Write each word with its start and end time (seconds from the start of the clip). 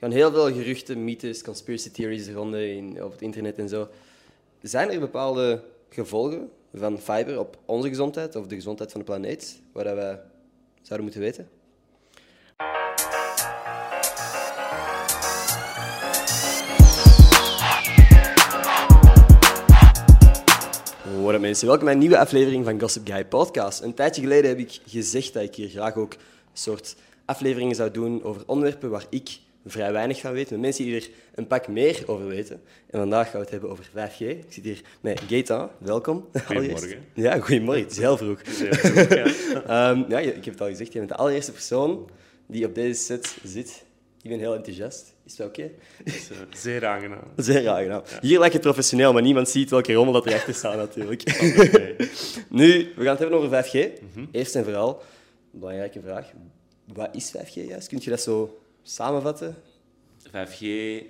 gaan 0.00 0.10
heel 0.10 0.32
veel 0.32 0.52
geruchten, 0.52 1.04
mythes, 1.04 1.42
conspiracy 1.42 1.90
theories 1.90 2.28
ronden 2.28 2.76
in, 2.76 3.04
op 3.04 3.12
het 3.12 3.22
internet 3.22 3.58
en 3.58 3.68
zo. 3.68 3.88
Zijn 4.62 4.90
er 4.90 5.00
bepaalde 5.00 5.62
gevolgen 5.88 6.50
van 6.74 6.98
fiber 6.98 7.38
op 7.38 7.58
onze 7.64 7.88
gezondheid 7.88 8.36
of 8.36 8.46
de 8.46 8.54
gezondheid 8.54 8.90
van 8.90 9.00
de 9.00 9.06
planeet, 9.06 9.60
waar 9.72 9.84
dat 9.84 9.94
wij 9.94 10.20
zouden 10.82 11.02
moeten 11.02 11.20
weten? 11.20 11.48
What 21.22 21.34
up 21.34 21.40
mensen, 21.40 21.66
welkom 21.66 21.84
bij 21.84 21.94
een 21.94 22.00
nieuwe 22.00 22.18
aflevering 22.18 22.64
van 22.64 22.80
Gossip 22.80 23.08
Guy 23.08 23.24
Podcast. 23.24 23.80
Een 23.80 23.94
tijdje 23.94 24.22
geleden 24.22 24.48
heb 24.48 24.58
ik 24.58 24.80
gezegd 24.86 25.32
dat 25.32 25.42
ik 25.42 25.54
hier 25.54 25.68
graag 25.68 25.96
ook 25.96 26.12
een 26.12 26.18
soort 26.52 26.96
afleveringen 27.24 27.76
zou 27.76 27.90
doen 27.90 28.22
over 28.22 28.42
onderwerpen 28.46 28.90
waar 28.90 29.06
ik 29.10 29.38
vrij 29.66 29.92
weinig 29.92 30.20
van 30.20 30.32
weet, 30.32 30.50
met 30.50 30.60
mensen 30.60 30.84
die 30.84 30.96
er 30.96 31.08
een 31.34 31.46
pak 31.46 31.68
meer 31.68 32.02
over 32.06 32.26
weten. 32.26 32.62
En 32.90 32.98
vandaag 32.98 33.24
gaan 33.24 33.40
we 33.40 33.40
het 33.40 33.50
hebben 33.50 33.70
over 33.70 33.84
5G. 33.84 34.18
Ik 34.18 34.44
zit 34.48 34.64
hier 34.64 34.80
met 35.00 35.22
Gaetan, 35.28 35.70
welkom. 35.78 36.28
Goedemorgen. 36.44 37.04
Ja, 37.14 37.38
goedemorgen. 37.38 37.82
Het 37.82 37.92
is 37.92 37.98
heel 37.98 38.16
vroeg. 38.16 38.40
Ja. 38.42 39.24
Ehm, 39.90 40.04
ja, 40.08 40.18
ik 40.18 40.44
heb 40.44 40.54
het 40.54 40.60
al 40.60 40.68
gezegd, 40.68 40.92
je 40.92 40.98
bent 40.98 41.10
de 41.10 41.16
allereerste 41.16 41.52
persoon 41.52 42.10
die 42.46 42.66
op 42.66 42.74
deze 42.74 43.02
set 43.02 43.36
zit. 43.42 43.84
Ik 44.22 44.30
ben 44.30 44.38
heel 44.38 44.54
enthousiast. 44.54 45.14
Is 45.26 45.36
dat 45.36 45.46
oké? 45.46 45.70
Eh, 46.04 46.14
zeer 46.50 46.86
aangenaam. 46.86 47.22
Zeer 47.36 47.68
aangenaam. 47.68 48.02
Hier 48.20 48.38
lijkt 48.38 48.54
het 48.54 48.62
professioneel, 48.62 49.12
maar 49.12 49.22
niemand 49.22 49.48
ziet 49.48 49.70
welke 49.70 49.92
rommel 49.92 50.12
dat 50.12 50.26
erachter 50.26 50.54
staat 50.54 50.76
natuurlijk. 50.76 51.22
Oké. 51.64 51.96
Nu, 52.48 52.92
we 52.96 53.02
gaan 53.02 53.16
het 53.16 53.18
hebben 53.18 53.38
over 53.38 53.64
5G. 53.64 53.72
Mhm. 53.72 54.26
Eerst 54.30 54.54
en 54.54 54.64
vooral, 54.64 55.02
een 55.52 55.58
belangrijke 55.58 56.00
vraag. 56.00 56.32
Wat 56.92 57.08
is 57.12 57.32
5G 57.36 57.52
juist? 57.52 57.88
Kun 57.88 57.98
je 58.02 58.10
dat 58.10 58.20
zo 58.20 58.58
samenvatten? 58.86 59.56
5G, 60.26 60.64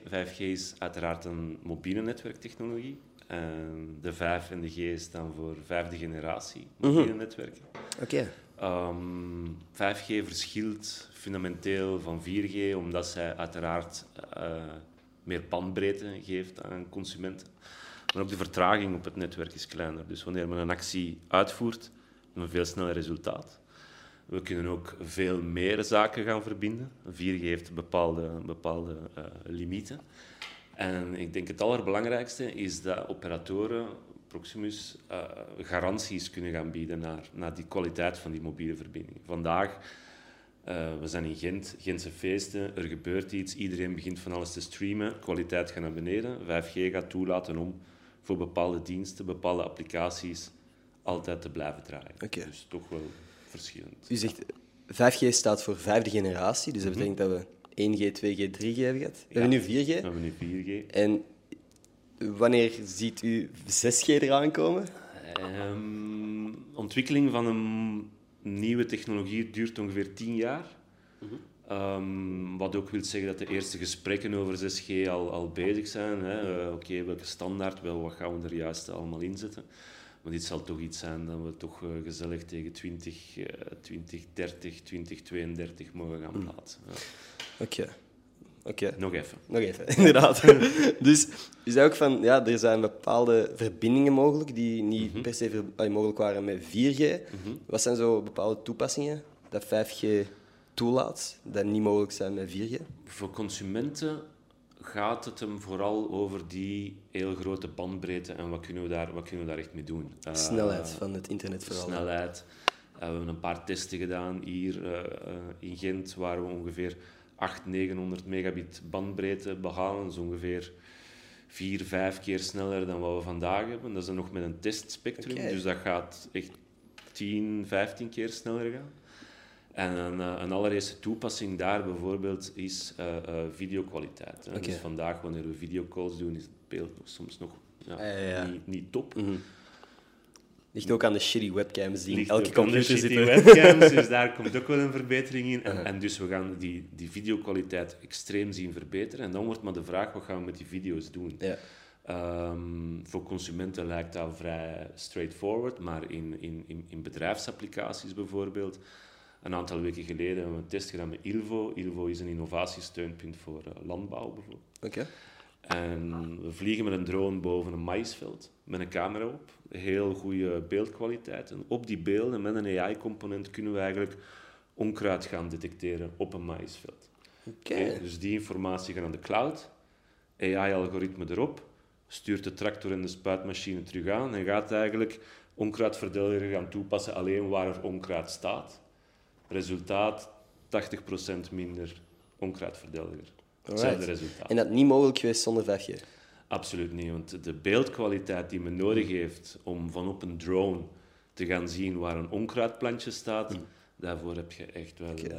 5G 0.08 0.38
is 0.38 0.74
uiteraard 0.78 1.24
een 1.24 1.58
mobiele 1.62 2.02
netwerktechnologie. 2.02 3.00
En 3.26 3.98
de 4.00 4.12
5 4.12 4.50
en 4.50 4.60
de 4.60 4.70
G 4.70 5.00
staan 5.00 5.32
voor 5.36 5.56
vijfde 5.64 5.96
generatie 5.96 6.66
mobiele 6.76 7.14
netwerken. 7.14 7.62
Oké. 8.02 8.28
Ehm, 8.56 9.46
5G 9.72 10.24
verschilt 10.24 11.08
fundamenteel 11.12 12.00
van 12.00 12.22
4G, 12.22 12.76
omdat 12.76 13.06
zij 13.06 13.36
uiteraard 13.36 14.04
eh, 14.30 14.62
meer 15.22 15.42
bandbreedte 15.48 16.20
geeft 16.22 16.62
aan 16.62 16.88
consumenten. 16.88 17.46
Maar 18.14 18.22
ook 18.22 18.28
de 18.28 18.36
vertraging 18.36 18.94
op 18.94 19.04
het 19.04 19.16
netwerk 19.16 19.52
is 19.52 19.66
kleiner. 19.66 20.06
Dus 20.06 20.24
wanneer 20.24 20.48
men 20.48 20.58
een 20.58 20.70
actie 20.70 21.18
uitvoert, 21.28 21.82
hebben 21.82 22.32
we 22.34 22.40
een 22.40 22.48
veel 22.48 22.64
sneller 22.64 22.92
resultaat. 22.92 23.60
We 24.26 24.42
kunnen 24.42 24.66
ook 24.66 24.96
veel 25.00 25.42
meer 25.42 25.84
zaken 25.84 26.24
gaan 26.24 26.42
verbinden. 26.42 26.92
4G 27.12 27.40
heeft 27.40 27.74
bepaalde, 27.74 28.28
bepaalde 28.46 28.96
eh, 29.14 29.24
limieten. 29.44 30.00
En 30.74 31.14
ik 31.14 31.32
denk 31.32 31.48
het 31.48 31.60
allerbelangrijkste 31.60 32.52
is 32.52 32.82
dat 32.82 33.08
operatoren, 33.08 33.86
Proximus, 34.28 34.96
eh, 35.06 35.22
garanties 35.58 36.30
kunnen 36.30 36.52
gaan 36.52 36.70
bieden 36.70 36.98
naar, 36.98 37.28
naar 37.32 37.54
die 37.54 37.64
kwaliteit 37.64 38.18
van 38.18 38.30
die 38.30 38.40
mobiele 38.40 38.76
verbinding. 38.76 39.18
Vandaag, 39.24 39.78
eh, 40.64 40.98
we 41.00 41.06
zijn 41.06 41.24
in 41.24 41.34
Gent, 41.34 41.76
Gentse 41.78 42.10
feesten, 42.10 42.76
er 42.76 42.84
gebeurt 42.84 43.32
iets, 43.32 43.54
iedereen 43.54 43.94
begint 43.94 44.18
van 44.18 44.32
alles 44.32 44.52
te 44.52 44.60
streamen, 44.60 45.18
kwaliteit 45.18 45.70
gaat 45.70 45.82
naar 45.82 45.92
beneden. 45.92 46.38
5G 46.44 46.90
gaat 46.92 47.10
toelaten 47.10 47.56
om 47.56 47.80
voor 48.22 48.36
bepaalde 48.36 48.82
diensten, 48.82 49.26
bepaalde 49.26 49.62
applicaties 49.62 50.50
altijd 51.02 51.42
te 51.42 51.50
blijven 51.50 51.82
draaien. 51.82 52.14
Dus 52.30 52.66
toch 52.68 52.88
wel 52.88 53.10
verschillend. 53.56 54.06
U 54.08 54.16
zegt 54.16 54.38
5G 54.92 55.28
staat 55.28 55.62
voor 55.62 55.76
vijfde 55.76 56.10
generatie, 56.10 56.72
dus 56.72 56.82
dat 56.82 56.92
betekent 56.92 57.18
dat 57.18 57.28
we 57.30 57.46
1G, 57.76 58.12
2G, 58.12 58.50
3G 58.50 58.76
hebben 58.76 59.02
gehad. 59.02 59.26
We 59.28 59.40
hebben 59.40 59.50
nu 59.50 59.60
4G. 59.60 59.86
We 59.86 59.92
hebben 59.92 60.22
nu 60.22 60.32
4G. 60.32 60.90
En 60.90 61.22
wanneer 62.18 62.72
ziet 62.84 63.22
u 63.22 63.50
6G 63.66 64.06
eraan 64.06 64.50
komen? 64.50 64.86
Ehm, 65.34 66.52
ontwikkeling 66.74 67.30
van 67.30 67.46
een 67.46 68.10
nieuwe 68.42 68.84
technologie 68.84 69.50
duurt 69.50 69.78
ongeveer 69.78 70.14
10 70.14 70.36
jaar. 70.36 70.66
Ehm, 71.68 72.56
wat 72.56 72.76
ook 72.76 72.90
wil 72.90 73.04
zeggen 73.04 73.28
dat 73.36 73.38
de 73.38 73.54
eerste 73.54 73.78
gesprekken 73.78 74.34
over 74.34 74.56
6G 74.56 75.08
al, 75.08 75.30
al 75.32 75.48
bezig 75.50 75.86
zijn. 75.86 76.24
Eh, 76.24 76.72
Oké, 76.72 77.04
welke 77.04 77.24
standaard, 77.24 77.80
wel, 77.80 78.00
wat 78.00 78.12
gaan 78.12 78.40
we 78.40 78.48
er 78.48 78.54
juist 78.54 78.88
allemaal 78.88 79.20
inzetten? 79.20 79.64
Maar 80.26 80.34
dit 80.34 80.44
zal 80.44 80.62
toch 80.62 80.78
iets 80.80 80.98
zijn 80.98 81.26
dat 81.26 81.42
we 81.44 81.56
toch 81.56 81.82
eh, 81.82 81.88
gezellig 82.04 82.44
tegen 82.44 82.72
20, 82.72 83.38
eh 83.38 83.44
2030, 83.80 84.82
2032 84.82 85.92
mogen 85.92 86.20
gaan 86.20 86.38
plaatsen. 86.52 86.80
Ja. 86.88 86.92
Oké. 87.64 87.88
Oké. 88.64 88.94
Nog 88.98 89.14
even. 89.14 89.38
Nog 89.46 89.60
even, 89.60 89.86
inderdaad. 89.96 90.42
dus 91.00 91.28
u 91.64 91.70
zei 91.70 91.86
ook 91.86 91.94
van, 91.94 92.20
ja, 92.22 92.46
er 92.46 92.58
zijn 92.58 92.80
bepaalde 92.80 93.52
verbindingen 93.54 94.12
mogelijk 94.12 94.54
die 94.54 94.82
niet 94.82 95.22
per 95.22 95.34
se 95.34 95.50
ver- 95.50 95.90
mogelijk 95.90 96.18
waren 96.18 96.44
met 96.44 96.62
4G. 96.64 97.20
Wat 97.66 97.82
zijn 97.82 97.96
zo 97.96 98.22
bepaalde 98.22 98.62
toepassingen 98.62 99.22
dat 99.48 99.64
5G 99.66 100.06
toelaat, 100.74 101.38
dat 101.42 101.64
niet 101.64 101.82
mogelijk 101.82 102.12
zijn 102.12 102.34
met 102.34 102.50
4G? 102.50 102.74
Voor 103.04 103.30
consumenten 103.30 104.20
gaat 104.86 105.24
het 105.24 105.40
hem 105.40 105.60
vooral 105.60 106.10
over 106.10 106.48
die 106.48 106.96
heel 107.10 107.34
grote 107.34 107.68
bandbreedte 107.68 108.32
en 108.32 108.50
wat 108.50 108.60
kunnen 108.60 108.82
we 108.82 108.88
daar, 108.88 109.12
wat 109.12 109.28
kunnen 109.28 109.46
we 109.46 109.50
daar 109.50 109.60
echt 109.60 109.74
mee 109.74 109.84
doen. 109.84 110.12
Eh, 110.22 110.34
Snelheid 110.34 110.90
van 110.90 111.14
het 111.14 111.28
internet 111.28 111.64
vooral. 111.64 111.84
snelheid. 111.84 112.44
Eh, 112.92 112.98
we 112.98 113.04
hebben 113.04 113.28
een 113.28 113.40
paar 113.40 113.64
testen 113.64 113.98
gedaan 113.98 114.42
hier 114.44 114.84
eh, 114.84 114.98
eh, 114.98 115.36
in 115.58 115.76
Gent, 115.76 116.14
waar 116.14 116.46
we 116.46 116.52
ongeveer 116.52 116.96
800, 117.36 117.66
900 117.66 118.26
megabit 118.26 118.82
bandbreedte 118.90 119.54
behalen. 119.54 120.02
Dat 120.02 120.12
is 120.12 120.18
ongeveer 120.18 120.72
4, 121.46 121.84
5 121.84 122.20
keer 122.20 122.38
sneller 122.38 122.86
dan 122.86 123.00
wat 123.00 123.16
we 123.16 123.22
vandaag 123.22 123.68
hebben. 123.68 123.92
Dat 123.92 124.00
is 124.00 124.06
dan 124.06 124.16
nog 124.16 124.32
met 124.32 124.42
een 124.42 124.60
testspectrum, 124.60 125.34
dus 125.34 125.62
dat 125.62 125.76
gaat 125.76 126.28
echt 126.32 126.50
10, 127.12 127.64
15 127.66 128.08
keer 128.08 128.28
sneller 128.28 128.70
gaan. 128.72 128.90
En 129.76 129.96
een, 129.96 130.20
eh, 130.20 130.42
een 130.42 130.52
allereerste 130.52 130.98
toepassing 130.98 131.58
daar 131.58 131.84
bijvoorbeeld 131.84 132.52
is 132.54 132.92
eh, 132.96 133.16
eh, 133.16 133.46
videokwaliteit. 133.52 134.48
Hè. 134.50 134.60
Dus 134.60 134.76
vandaag, 134.76 135.20
wanneer 135.20 135.46
we 135.46 135.54
videocalls 135.54 136.18
doen, 136.18 136.34
is 136.34 136.42
het 136.42 136.68
beeld 136.68 136.90
soms 137.04 137.38
nog 137.38 137.50
ja. 137.78 138.46
Niet, 138.46 138.66
niet 138.66 138.92
top. 138.92 139.14
Ligt 140.70 140.90
ook 140.90 141.04
aan 141.04 141.12
de 141.12 141.18
shitty 141.18 141.52
webcams 141.52 142.04
die 142.04 142.16
ligt 142.16 142.30
elke 142.30 142.52
computer 142.52 142.82
shitty 142.82 143.08
zitten. 143.08 143.24
webcams, 143.24 143.92
dus 143.92 144.08
daar 144.08 144.34
komt 144.34 144.56
ook 144.56 144.66
wel 144.66 144.78
een 144.78 144.92
verbetering 144.92 145.46
in. 145.46 145.64
En, 145.64 145.72
Uh-huh. 145.72 145.86
en 145.88 145.98
dus 145.98 146.18
we 146.18 146.28
gaan 146.28 146.56
die, 146.58 146.88
die 146.94 147.10
videokwaliteit 147.10 147.96
extreem 148.02 148.52
zien 148.52 148.72
verbeteren. 148.72 149.24
En 149.24 149.30
dan 149.30 149.44
wordt 149.44 149.62
maar 149.62 149.72
de 149.72 149.84
vraag, 149.84 150.12
wat 150.12 150.22
gaan 150.22 150.38
we 150.38 150.44
met 150.44 150.56
die 150.56 150.66
video's 150.66 151.10
doen? 151.10 151.36
Ja. 151.38 151.56
Ehm, 152.04 153.04
voor 153.04 153.22
consumenten 153.22 153.86
lijkt 153.86 154.12
dat 154.12 154.36
vrij 154.36 154.90
straightforward, 154.94 155.78
maar 155.78 156.10
in, 156.10 156.36
in, 156.40 156.64
in, 156.66 156.84
in 156.88 157.02
bedrijfsapplicaties 157.02 158.14
bijvoorbeeld. 158.14 158.78
Een 159.42 159.54
aantal 159.54 159.80
weken 159.80 160.04
geleden 160.04 160.36
hebben 160.36 160.54
we 160.54 160.62
een 160.62 160.66
test 160.66 160.90
gedaan 160.90 161.08
met 161.08 161.18
Ilvo. 161.22 161.72
Ilvo 161.74 162.06
is 162.06 162.20
een 162.20 162.28
innovatiesteunpunt 162.28 163.36
voor 163.36 163.62
eh, 163.64 163.86
landbouw 163.86 164.30
bijvoorbeeld. 164.30 164.78
Oké. 164.82 165.06
En 165.60 166.40
we 166.42 166.52
vliegen 166.52 166.84
met 166.84 166.92
een 166.92 167.04
drone 167.04 167.38
boven 167.38 167.72
een 167.72 167.84
maïsveld 167.84 168.52
met 168.64 168.80
een 168.80 168.88
camera 168.88 169.26
op. 169.26 169.50
Heel 169.68 170.14
goede 170.14 170.60
beeldkwaliteit. 170.60 171.50
En 171.50 171.64
op 171.68 171.86
die 171.86 171.98
beelden 171.98 172.42
met 172.42 172.54
een 172.54 172.78
AI-component 172.78 173.50
kunnen 173.50 173.72
we 173.72 173.78
eigenlijk 173.78 174.16
onkruid 174.74 175.24
gaan 175.24 175.48
detecteren 175.48 176.10
op 176.16 176.34
een 176.34 176.44
maïsveld. 176.44 177.10
Oké. 177.44 177.98
Dus 178.00 178.18
die 178.18 178.32
informatie 178.32 178.94
gaat 178.94 179.02
naar 179.02 179.12
de 179.12 179.18
cloud, 179.18 179.70
AI-algoritme 180.40 181.30
erop, 181.30 181.66
stuurt 182.06 182.44
de 182.44 182.54
tractor 182.54 182.92
en 182.92 183.02
de 183.02 183.08
spuitmachine 183.08 183.82
terug 183.82 184.08
aan 184.08 184.34
en 184.34 184.44
gaat 184.44 184.72
eigenlijk 184.72 185.20
onkruidverdeliger 185.54 186.50
gaan 186.50 186.68
toepassen 186.68 187.14
alleen 187.14 187.48
waar 187.48 187.66
er 187.66 187.82
onkruid 187.82 188.30
staat. 188.30 188.80
Resultaat 189.48 190.30
80% 190.68 191.50
minder 191.50 192.00
onkruidverdeliger. 192.38 193.32
Hetzelfde 193.62 194.04
resultaat. 194.04 194.50
En 194.50 194.56
dat 194.56 194.70
niet 194.70 194.86
mogelijk 194.86 195.18
geweest 195.18 195.42
zonder 195.42 195.64
5G? 195.64 196.02
Absoluut 196.48 196.92
niet, 196.92 197.10
want 197.10 197.44
de 197.44 197.52
beeldkwaliteit 197.52 198.50
die 198.50 198.60
men 198.60 198.76
nodig 198.76 199.08
heeft 199.08 199.58
om 199.62 199.90
van 199.90 200.08
op 200.08 200.22
een 200.22 200.38
drone 200.38 200.80
te 201.32 201.46
gaan 201.46 201.68
zien 201.68 201.98
waar 201.98 202.16
een 202.16 202.30
onkruidplantje 202.30 203.10
staat, 203.10 203.54
daarvoor 203.96 204.36
heb 204.36 204.52
je 204.52 204.66
echt 204.66 204.98
wel 204.98 205.14
eh, 205.14 205.38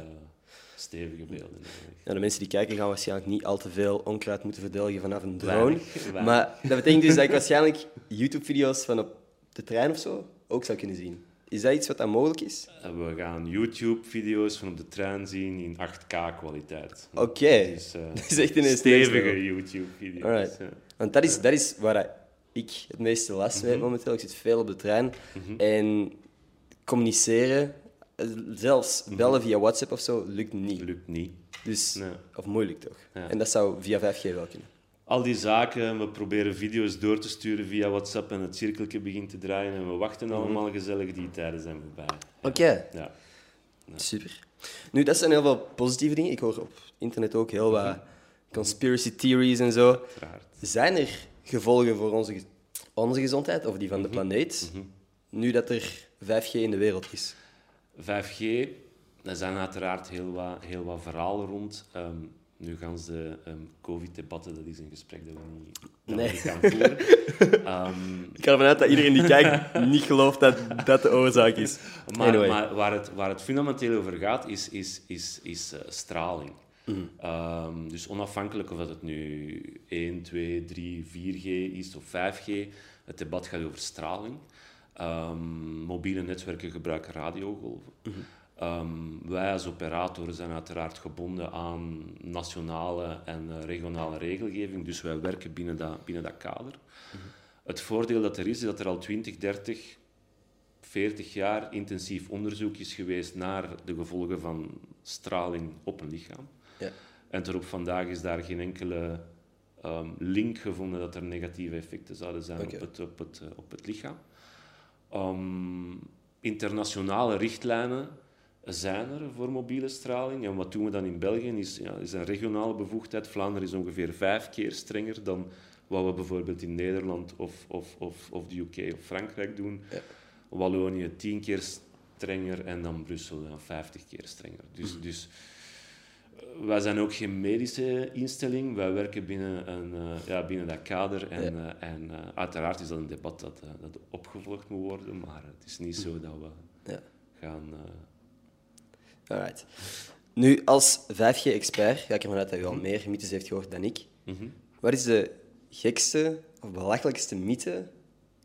stevige 0.74 1.24
beelden. 1.24 1.58
Ja, 2.04 2.12
de 2.12 2.20
mensen 2.20 2.38
die 2.38 2.48
kijken 2.48 2.76
gaan 2.76 2.88
waarschijnlijk 2.88 3.28
niet 3.28 3.44
al 3.44 3.58
te 3.58 3.70
veel 3.70 3.98
onkruid 4.04 4.42
moeten 4.42 4.62
verdedigen 4.62 5.00
vanaf 5.00 5.22
een 5.22 5.38
drone. 5.38 5.54
Weinig, 5.54 5.94
weinig. 5.94 6.24
Maar 6.24 6.58
dat 6.62 6.76
betekent 6.76 7.02
dus 7.02 7.14
dat 7.14 7.24
ik 7.24 7.30
waarschijnlijk 7.30 7.86
YouTube-video's 8.08 8.84
van 8.84 8.98
op 8.98 9.16
de 9.52 9.64
trein 9.64 9.90
of 9.90 9.98
zo 9.98 10.26
ook 10.46 10.64
zou 10.64 10.78
kunnen 10.78 10.96
zien. 10.96 11.24
Is 11.48 11.60
dat 11.62 11.74
iets 11.74 11.86
wat 11.86 11.96
dan 11.96 12.08
mogelijk 12.10 12.40
is? 12.40 12.68
En 12.82 13.06
we 13.08 13.14
gaan 13.14 13.46
YouTube-video's 13.46 14.56
van 14.58 14.68
op 14.68 14.76
de 14.76 14.88
trein 14.88 15.26
zien 15.26 15.58
in 15.58 15.76
8K-kwaliteit. 15.76 17.08
Oké. 17.14 17.70
Dus, 17.74 17.94
eh, 17.94 18.02
Dat 18.14 18.30
is 18.30 18.38
echt 18.38 18.56
een 18.56 18.64
stevige. 18.76 19.44
YouTube-video's. 19.44 20.56
Ja. 20.58 20.68
Want 20.96 21.12
dat 21.12 21.24
is, 21.24 21.40
dat 21.40 21.52
is 21.52 21.74
waar 21.78 22.14
ik 22.52 22.70
het 22.88 22.98
meeste 22.98 23.32
last 23.32 23.62
mee 23.62 23.70
heb 23.72 23.80
momenteel. 23.80 24.12
Ik 24.12 24.20
zit 24.20 24.34
veel 24.34 24.58
op 24.58 24.66
de 24.66 24.76
trein. 24.76 25.12
En 25.58 26.12
communiceren, 26.84 27.74
eh, 28.14 28.26
zelfs 28.54 29.04
bellen 29.16 29.42
via 29.42 29.58
WhatsApp 29.58 29.92
of 29.92 30.00
zo, 30.00 30.24
lukt 30.26 30.52
niet. 30.52 30.80
Lukt 30.80 31.08
niet. 31.08 31.30
Dus, 31.64 31.94
Nee. 31.94 32.10
Of 32.36 32.44
moeilijk 32.44 32.80
toch? 32.80 32.96
Ja. 33.14 33.28
En 33.30 33.38
dat 33.38 33.48
zou 33.48 33.82
via 33.82 33.98
5G 33.98 34.22
wel 34.22 34.46
kunnen. 34.46 34.68
Al 35.08 35.22
die 35.22 35.34
zaken, 35.34 35.98
we 35.98 36.08
proberen 36.08 36.54
video's 36.56 36.98
door 36.98 37.18
te 37.18 37.28
sturen 37.28 37.66
via 37.66 37.88
WhatsApp 37.88 38.30
en 38.32 38.40
het 38.40 38.56
cirkeltje 38.56 39.00
begint 39.00 39.30
te 39.30 39.38
draaien 39.38 39.74
en 39.74 39.90
we 39.90 39.96
wachten 39.96 40.30
allemaal 40.30 40.70
gezellig, 40.72 41.12
die 41.12 41.30
tijden 41.30 41.60
zijn 41.60 41.80
voorbij. 41.80 42.16
Oké, 42.42 42.86
Ja. 42.92 43.10
super. 43.96 44.38
Nu, 44.92 45.02
dat 45.02 45.16
zijn 45.16 45.30
heel 45.30 45.42
veel 45.42 45.56
positieve 45.74 46.14
dingen. 46.14 46.30
Ik 46.30 46.38
hoor 46.38 46.56
op 46.58 46.72
internet 46.98 47.34
ook 47.34 47.50
heel 47.50 47.70
wat 47.70 47.96
conspiracy 48.52 49.10
theories 49.14 49.58
en 49.58 49.72
zo. 49.72 49.90
Uiteraard. 49.90 50.42
Zijn 50.60 50.96
er 50.96 51.26
gevolgen 51.42 51.96
voor 51.96 52.12
onze, 52.12 52.32
ge- 52.34 52.44
onze 52.94 53.20
gezondheid 53.20 53.66
of 53.66 53.78
die 53.78 53.88
van 53.88 54.02
de 54.02 54.08
planeet, 54.08 54.72
nu 55.28 55.50
dat 55.50 55.70
er 55.70 56.06
5G 56.24 56.52
in 56.52 56.70
de 56.70 56.76
wereld 56.76 57.06
is? 57.12 57.34
5G, 58.00 58.40
er 59.24 59.36
zijn 59.36 59.56
uiteraard 59.56 60.08
heel 60.08 60.32
wat, 60.32 60.58
heel 60.64 60.84
wat 60.84 61.02
verhalen 61.02 61.46
rond. 61.46 61.84
Ehm, 61.92 62.16
nu 62.58 62.76
gaan 62.76 62.98
ze 62.98 63.12
de 63.12 63.38
ehm, 63.44 63.56
COVID-debatten, 63.80 64.54
dat 64.54 64.66
is 64.66 64.78
een 64.78 64.88
gesprek 64.90 65.26
dat 65.26 65.34
we 65.34 65.40
niet, 65.64 65.78
dat 66.04 66.16
Nee. 66.16 66.26
we 66.26 66.32
niet 66.32 66.40
gaan 66.40 66.60
voeren. 66.60 66.98
Ehm, 67.66 68.22
Ik 68.32 68.44
ga 68.44 68.50
ervan 68.52 68.66
uit 68.66 68.78
dat 68.78 68.88
iedereen 68.88 69.12
die 69.12 69.24
kijkt 69.36 69.78
niet 69.86 70.02
gelooft 70.02 70.40
dat 70.40 70.58
dat 70.84 71.02
de 71.02 71.10
oorzaak 71.12 71.56
is. 71.56 71.78
Maar, 72.16 72.26
Anyway. 72.28 72.48
maar 72.48 72.74
waar, 72.74 72.92
het, 72.92 73.14
waar 73.14 73.28
het 73.28 73.42
fundamenteel 73.42 73.98
over 73.98 74.12
gaat, 74.12 74.48
is, 74.48 74.68
is, 74.68 75.02
is, 75.06 75.40
is 75.42 75.72
eh, 75.72 75.80
straling. 75.88 76.52
Mhm. 76.84 76.98
Ehm, 77.20 77.88
dus 77.88 78.08
onafhankelijk 78.08 78.70
of 78.70 78.78
dat 78.78 78.88
het 78.88 79.02
nu 79.02 79.62
1, 79.88 80.22
2, 80.22 80.64
3, 80.64 81.04
4G 81.04 81.44
is 81.76 81.94
of 81.96 82.04
5G, 82.04 82.68
het 83.04 83.18
debat 83.18 83.46
gaat 83.46 83.62
over 83.62 83.78
straling. 83.78 84.36
Mobiele 85.86 86.22
netwerken 86.22 86.70
gebruiken 86.70 87.12
radiogolven. 87.12 87.92
Mhm. 88.02 88.18
Ehm, 88.58 89.18
wij 89.24 89.52
als 89.52 89.66
operator 89.66 90.32
zijn 90.32 90.50
uiteraard 90.50 90.98
gebonden 90.98 91.52
aan 91.52 92.04
nationale 92.20 93.20
en 93.24 93.60
regionale 93.60 94.18
regelgeving, 94.18 94.84
dus 94.84 95.00
wij 95.00 95.20
werken 95.20 95.52
binnen 95.52 95.76
dat, 95.76 96.04
binnen 96.04 96.22
dat 96.22 96.36
kader. 96.36 96.78
Het 97.64 97.80
voordeel 97.80 98.22
dat 98.22 98.38
er 98.38 98.46
is, 98.46 98.56
is 98.56 98.64
dat 98.64 98.80
er 98.80 98.86
al 98.86 98.98
20, 98.98 99.36
30, 99.36 99.96
40 100.80 101.32
jaar 101.32 101.74
intensief 101.74 102.28
onderzoek 102.28 102.76
is 102.76 102.94
geweest 102.94 103.34
naar 103.34 103.68
de 103.84 103.94
gevolgen 103.94 104.40
van 104.40 104.80
straling 105.02 105.72
op 105.84 106.00
een 106.00 106.10
lichaam. 106.10 106.48
Ja. 106.78 106.90
En 107.30 107.42
tot 107.42 107.54
op 107.54 107.64
vandaag 107.64 108.06
is 108.06 108.20
daar 108.20 108.42
geen 108.42 108.60
enkele 108.60 109.20
ehm, 109.82 110.10
link 110.18 110.58
gevonden 110.58 111.00
dat 111.00 111.14
er 111.14 111.22
negatieve 111.22 111.76
effecten 111.76 112.14
zouden 112.14 112.42
zijn 112.42 112.60
op, 112.60 112.80
het, 112.80 113.00
op, 113.00 113.18
het, 113.18 113.40
eh, 113.42 113.48
op 113.56 113.70
het 113.70 113.86
lichaam. 113.86 114.16
Ehm, 115.08 115.96
internationale 116.40 117.36
richtlijnen 117.36 118.08
zijn 118.64 119.10
er 119.10 119.30
voor 119.34 119.50
mobiele 119.50 119.88
straling. 119.88 120.44
En 120.44 120.54
wat 120.54 120.72
doen 120.72 120.84
we 120.84 120.90
dan 120.90 121.04
in 121.04 121.18
België? 121.18 121.48
Is, 121.58 121.76
ja, 121.76 121.94
is 121.94 122.12
een 122.12 122.24
regionale 122.24 122.74
bevoegdheid. 122.74 123.28
Vlaanderen 123.28 123.68
is 123.68 123.74
ongeveer 123.74 124.12
vijf 124.12 124.48
keer 124.48 124.72
strenger 124.72 125.22
dan 125.22 125.46
wat 125.86 126.04
we 126.04 126.12
bijvoorbeeld 126.12 126.62
in 126.62 126.74
Nederland 126.74 127.34
of, 127.36 127.64
of, 127.68 127.96
of, 127.98 128.30
of 128.30 128.46
de 128.46 128.58
UK 128.58 128.94
of 128.94 129.00
Frankrijk 129.00 129.56
doen. 129.56 129.80
Ja. 129.90 130.00
Wallonië 130.48 131.16
tien 131.16 131.40
keer 131.40 131.62
strenger 132.16 132.64
en 132.64 132.82
dan 132.82 133.02
Brussel 133.02 133.42
ja, 133.48 133.58
50 133.58 134.06
keer 134.06 134.22
strenger. 134.24 134.64
Dus, 134.74 135.00
dus 135.00 135.28
eh, 136.36 136.66
wij 136.66 136.80
zijn 136.80 136.98
ook 136.98 137.14
geen 137.14 137.40
medische 137.40 138.10
instelling. 138.12 138.74
Wij 138.76 138.92
werken 138.92 139.26
binnen, 139.26 139.70
een, 139.72 139.94
eh, 139.94 140.26
ja, 140.26 140.46
binnen 140.46 140.66
dat 140.66 140.82
kader. 140.82 141.28
En, 141.30 141.54
Ja. 141.54 141.76
eh, 141.80 141.88
en 141.88 142.10
uiteraard 142.34 142.80
is 142.80 142.88
dat 142.88 142.98
een 142.98 143.06
debat 143.06 143.40
dat, 143.40 143.62
dat 143.80 143.98
opgevolgd 144.10 144.68
moet 144.68 144.82
worden. 144.82 145.18
Maar 145.18 145.42
het 145.44 145.64
is 145.66 145.78
niet 145.78 145.96
zo 145.96 146.20
dat 146.20 146.32
we 146.40 147.00
gaan... 147.40 147.72
Alright. 149.28 149.64
Nu, 150.32 150.62
als 150.64 151.00
5G-expert 151.12 151.98
ga 151.98 152.14
ik 152.14 152.22
ervan 152.22 152.38
uit 152.38 152.50
dat 152.50 152.58
u 152.58 152.64
al 152.64 152.74
meer 152.74 153.04
mythes 153.08 153.30
heeft 153.30 153.46
gehoord 153.46 153.70
dan 153.70 153.84
ik. 153.84 154.04
mhm. 154.24 154.48
Wat 154.80 154.92
is 154.92 155.02
de 155.02 155.30
gekste 155.70 156.40
of 156.60 156.70
belachelijkste 156.70 157.36
mythe, 157.36 157.86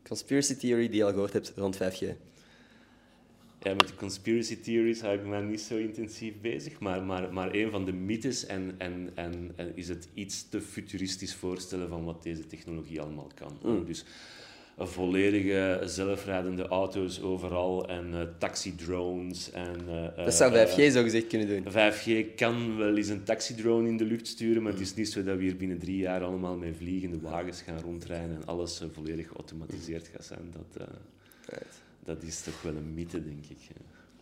conspiracy 0.08 0.54
theory, 0.54 0.88
die 0.88 0.96
je 0.96 1.04
al 1.04 1.10
gehoord 1.10 1.32
hebt 1.32 1.52
rond 1.56 1.76
5G? 1.76 2.06
Ja, 3.62 3.74
met 3.74 3.88
de 3.88 3.94
conspiracy 3.94 4.60
theories 4.60 5.00
hou 5.00 5.18
ik 5.18 5.24
me 5.24 5.42
niet 5.42 5.60
zo 5.60 5.76
intensief 5.76 6.34
bezig, 6.40 6.80
maar, 6.80 7.02
maar, 7.02 7.32
maar 7.32 7.54
een 7.54 7.70
van 7.70 7.84
de 7.84 7.92
mythes 7.92 8.46
en, 8.46 8.74
en, 8.78 9.10
en, 9.14 9.52
en 9.56 9.72
is 9.76 9.88
het 9.88 10.08
iets 10.14 10.48
te 10.48 10.60
futuristisch 10.60 11.34
voorstellen 11.34 11.88
van 11.88 12.04
wat 12.04 12.22
deze 12.22 12.46
technologie 12.46 13.00
allemaal 13.00 13.30
kan. 13.34 13.84
Dus 13.86 14.00
een 14.00 14.06
volledige 14.78 15.80
zelfrijdende 15.84 16.66
auto's 16.68 17.20
overal 17.22 17.88
en 17.88 18.14
eh 18.14 18.20
taxidrones. 18.38 19.50
En, 19.50 19.76
eh, 19.88 20.24
Dat 20.24 20.34
zou 20.34 20.54
eh, 20.54 20.66
5G 20.66 20.92
zo 20.92 21.02
gezegd 21.02 21.26
kunnen 21.26 21.48
doen. 21.48 21.72
5G 21.72 22.34
kan 22.36 22.76
wel 22.76 22.96
eens 22.96 23.08
een 23.08 23.22
taxidrone 23.24 23.88
in 23.88 23.96
de 23.96 24.04
lucht 24.04 24.26
sturen, 24.26 24.62
maar 24.62 24.72
het 24.72 24.80
is 24.80 24.94
niet 24.94 25.08
zo 25.08 25.22
dat 25.22 25.36
we 25.36 25.42
hier 25.42 25.56
binnen 25.56 25.78
drie 25.78 25.96
jaar 25.96 26.22
allemaal 26.24 26.56
met 26.56 26.76
vliegende 26.76 27.20
wagens 27.20 27.62
gaan 27.62 27.80
rondrijden 27.80 28.36
en 28.36 28.44
alles 28.46 28.80
eh, 28.80 28.88
volledig 28.92 29.28
geautomatiseerd 29.28 30.08
gaat 30.08 30.24
zijn. 30.24 30.52
Dat, 30.52 30.82
eh, 30.86 30.94
Right. 31.48 31.80
dat 32.04 32.22
is 32.22 32.40
toch 32.40 32.62
wel 32.62 32.74
een 32.76 32.94
mythe, 32.94 33.24
denk 33.24 33.44
ik. 33.48 33.58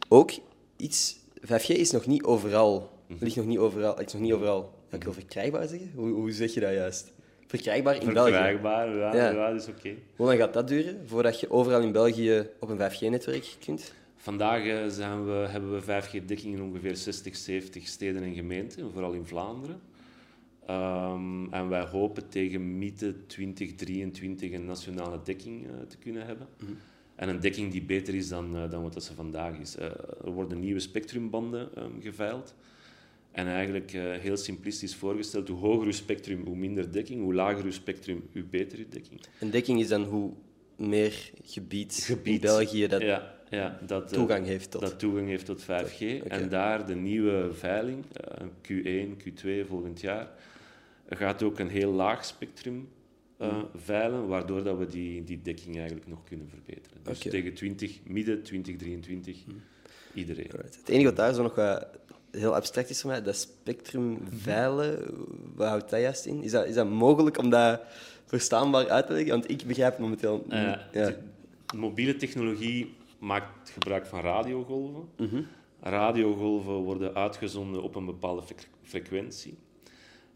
Ook 0.09 0.31
iets... 0.77 1.21
5G 1.41 1.69
is 1.69 1.91
nog 1.91 2.07
niet 2.07 2.23
overal. 2.23 2.91
Mhm. 3.07 3.25
Ligt 3.25 3.37
nog 3.37 3.47
niet 3.47 3.59
overal. 3.59 3.97
Het 3.97 4.07
is 4.07 4.13
nog 4.13 4.23
niet 4.23 4.33
overal... 4.33 4.75
Ja, 4.91 4.97
ik 4.97 5.05
wil 5.05 5.13
verkrijgbaar 5.13 5.69
zeggen? 5.69 5.91
Hoe, 5.95 6.11
hoe 6.11 6.33
zeg 6.33 6.55
je 6.55 6.61
dat 6.61 6.73
juist? 6.73 7.13
Verkrijgbaar 7.53 8.03
in 8.03 8.13
België. 8.13 8.31
Verkrijgbaar, 8.33 8.97
ja, 8.97 9.15
Ja. 9.15 9.31
ja. 9.31 9.51
dat 9.51 9.61
is 9.61 9.69
oké. 9.69 9.95
Hoe 10.17 10.27
lang 10.27 10.39
gaat 10.39 10.53
dat 10.53 10.69
duren 10.69 11.03
voordat 11.07 11.41
je 11.41 11.51
overal 11.51 11.81
in 11.81 11.93
België 11.93 12.47
op 12.59 12.69
een 12.69 12.79
5G-netwerk 12.79 13.57
kunt? 13.65 13.93
Vandaag 14.17 14.67
eh, 14.67 14.87
zijn 14.89 15.25
we, 15.25 15.33
hebben 15.33 15.73
we 15.73 16.03
5G-dekking 16.03 16.55
in 16.55 16.63
ongeveer 16.63 16.97
60, 16.97 17.37
70 17.37 17.87
steden 17.87 18.23
en 18.23 18.35
gemeenten, 18.35 18.93
vooral 18.93 19.13
in 19.13 19.27
Vlaanderen. 19.27 19.81
Ehm, 20.67 21.53
en 21.53 21.69
wij 21.69 21.85
hopen 21.85 22.29
tegen 22.29 22.79
midden 22.79 23.27
2023 23.27 24.53
een 24.53 24.65
nationale 24.65 25.21
dekking 25.25 25.67
eh, 25.67 25.71
te 25.89 25.97
kunnen 25.97 26.27
hebben. 26.27 26.47
En 27.15 27.29
een 27.29 27.41
dekking 27.41 27.73
die 27.73 27.83
beter 27.83 28.15
is 28.15 28.29
dan, 28.29 28.57
eh, 28.57 28.71
dan 28.71 28.83
wat 28.83 28.93
dat 28.93 29.05
ze 29.05 29.15
vandaag 29.15 29.59
is. 29.59 29.77
Er 29.77 30.31
worden 30.31 30.61
nieuwe 30.61 30.81
spectrumbanden 30.81 31.69
ehm, 31.75 32.01
geveild. 32.01 32.55
En 33.33 33.47
eigenlijk 33.47 33.93
eh, 33.93 34.03
heel 34.13 34.37
simplistisch 34.37 34.95
voorgesteld, 34.95 35.49
hoe 35.49 35.59
hoger 35.59 35.87
uw 35.87 35.93
spectrum, 35.93 36.45
hoe 36.45 36.57
minder 36.57 36.93
dekking. 36.93 37.23
Hoe 37.23 37.35
lager 37.35 37.65
uw 37.65 37.73
spectrum, 37.73 38.29
hoe 38.33 38.43
beter 38.43 38.79
uw 38.79 38.89
dekking. 38.89 39.21
Een 39.41 39.51
dekking 39.51 39.81
is 39.81 39.89
dan 39.89 40.05
hoe 40.05 40.33
meer 40.77 41.31
gebied, 41.45 42.17
in. 42.23 42.41
België 42.41 42.87
dat 42.87 43.01
ja, 43.01 43.35
ja, 43.51 43.79
dat, 43.87 44.13
eh, 44.13 44.19
toegang 44.19 44.47
heeft 44.47 44.71
tot... 44.71 44.81
dat 44.81 44.99
toegang 44.99 45.29
heeft 45.29 45.47
tot 45.47 45.63
5G. 45.63 45.67
Oké. 45.67 46.29
En 46.29 46.49
daar 46.49 46.87
de 46.87 46.95
nieuwe 46.95 47.53
veiling, 47.53 48.05
eh, 48.13 48.47
Q1, 48.63 49.17
Q2 49.17 49.67
volgend 49.69 50.01
jaar, 50.01 50.29
gaat 51.09 51.43
ook 51.43 51.59
een 51.59 51.69
heel 51.69 51.93
laag 51.93 52.25
spectrum 52.25 52.89
eh, 53.37 53.49
Hmm. 53.49 53.69
veilen, 53.75 54.27
waardoor 54.27 54.63
dat 54.63 54.79
we 54.79 54.87
die, 54.87 55.25
die 55.25 55.43
dekking 55.43 55.77
eigenlijk 55.77 56.09
nog 56.09 56.25
kunnen 56.25 56.49
verbeteren. 56.49 56.99
Dus. 57.03 57.23
Hmm. 57.23 57.31
tegen 57.31 57.55
20, 57.55 57.99
midden 58.05 58.43
2023, 58.43 59.45
iedereen. 60.15 60.51
Alright. 60.51 60.77
Het 60.77 60.89
enige 60.89 61.05
wat 61.05 61.17
daar 61.17 61.35
zo 61.35 61.43
nog 61.43 61.55
wat 61.55 61.89
heel 62.33 62.55
abstract 62.55 62.91
is 62.91 63.01
voor 63.01 63.11
mij, 63.11 63.23
dat 63.23 63.37
spectrum 63.37 64.19
veilen, 64.37 65.15
wat 65.55 65.69
houdt 65.69 65.91
dat 65.91 66.01
juist 66.01 66.27
in? 66.27 66.43
Is 66.43 66.51
dat, 66.51 66.67
is 66.67 66.75
dat 66.75 66.89
mogelijk 66.89 67.39
om 67.39 67.51
dat 67.51 67.81
verstaanbaar 68.27 68.89
uit 68.89 69.07
te 69.07 69.13
leggen? 69.13 69.31
Want 69.31 69.51
ik 69.51 69.65
begrijp 69.67 69.91
het 69.93 70.01
momenteel 70.01 70.45
Eh, 70.49 70.67
niet. 70.67 70.79
ja. 70.93 71.07
de 71.67 71.77
mobiele 71.77 72.17
technologie 72.17 72.95
maakt 73.19 73.71
gebruik 73.71 74.07
van 74.07 74.21
radiogolven. 74.21 75.09
Mhm. 75.17 75.43
Radiogolven 75.81 76.73
worden 76.73 77.15
uitgezonden 77.15 77.83
op 77.83 77.95
een 77.95 78.05
bepaalde 78.07 78.43
fre- 78.43 78.55
frequentie. 78.83 79.55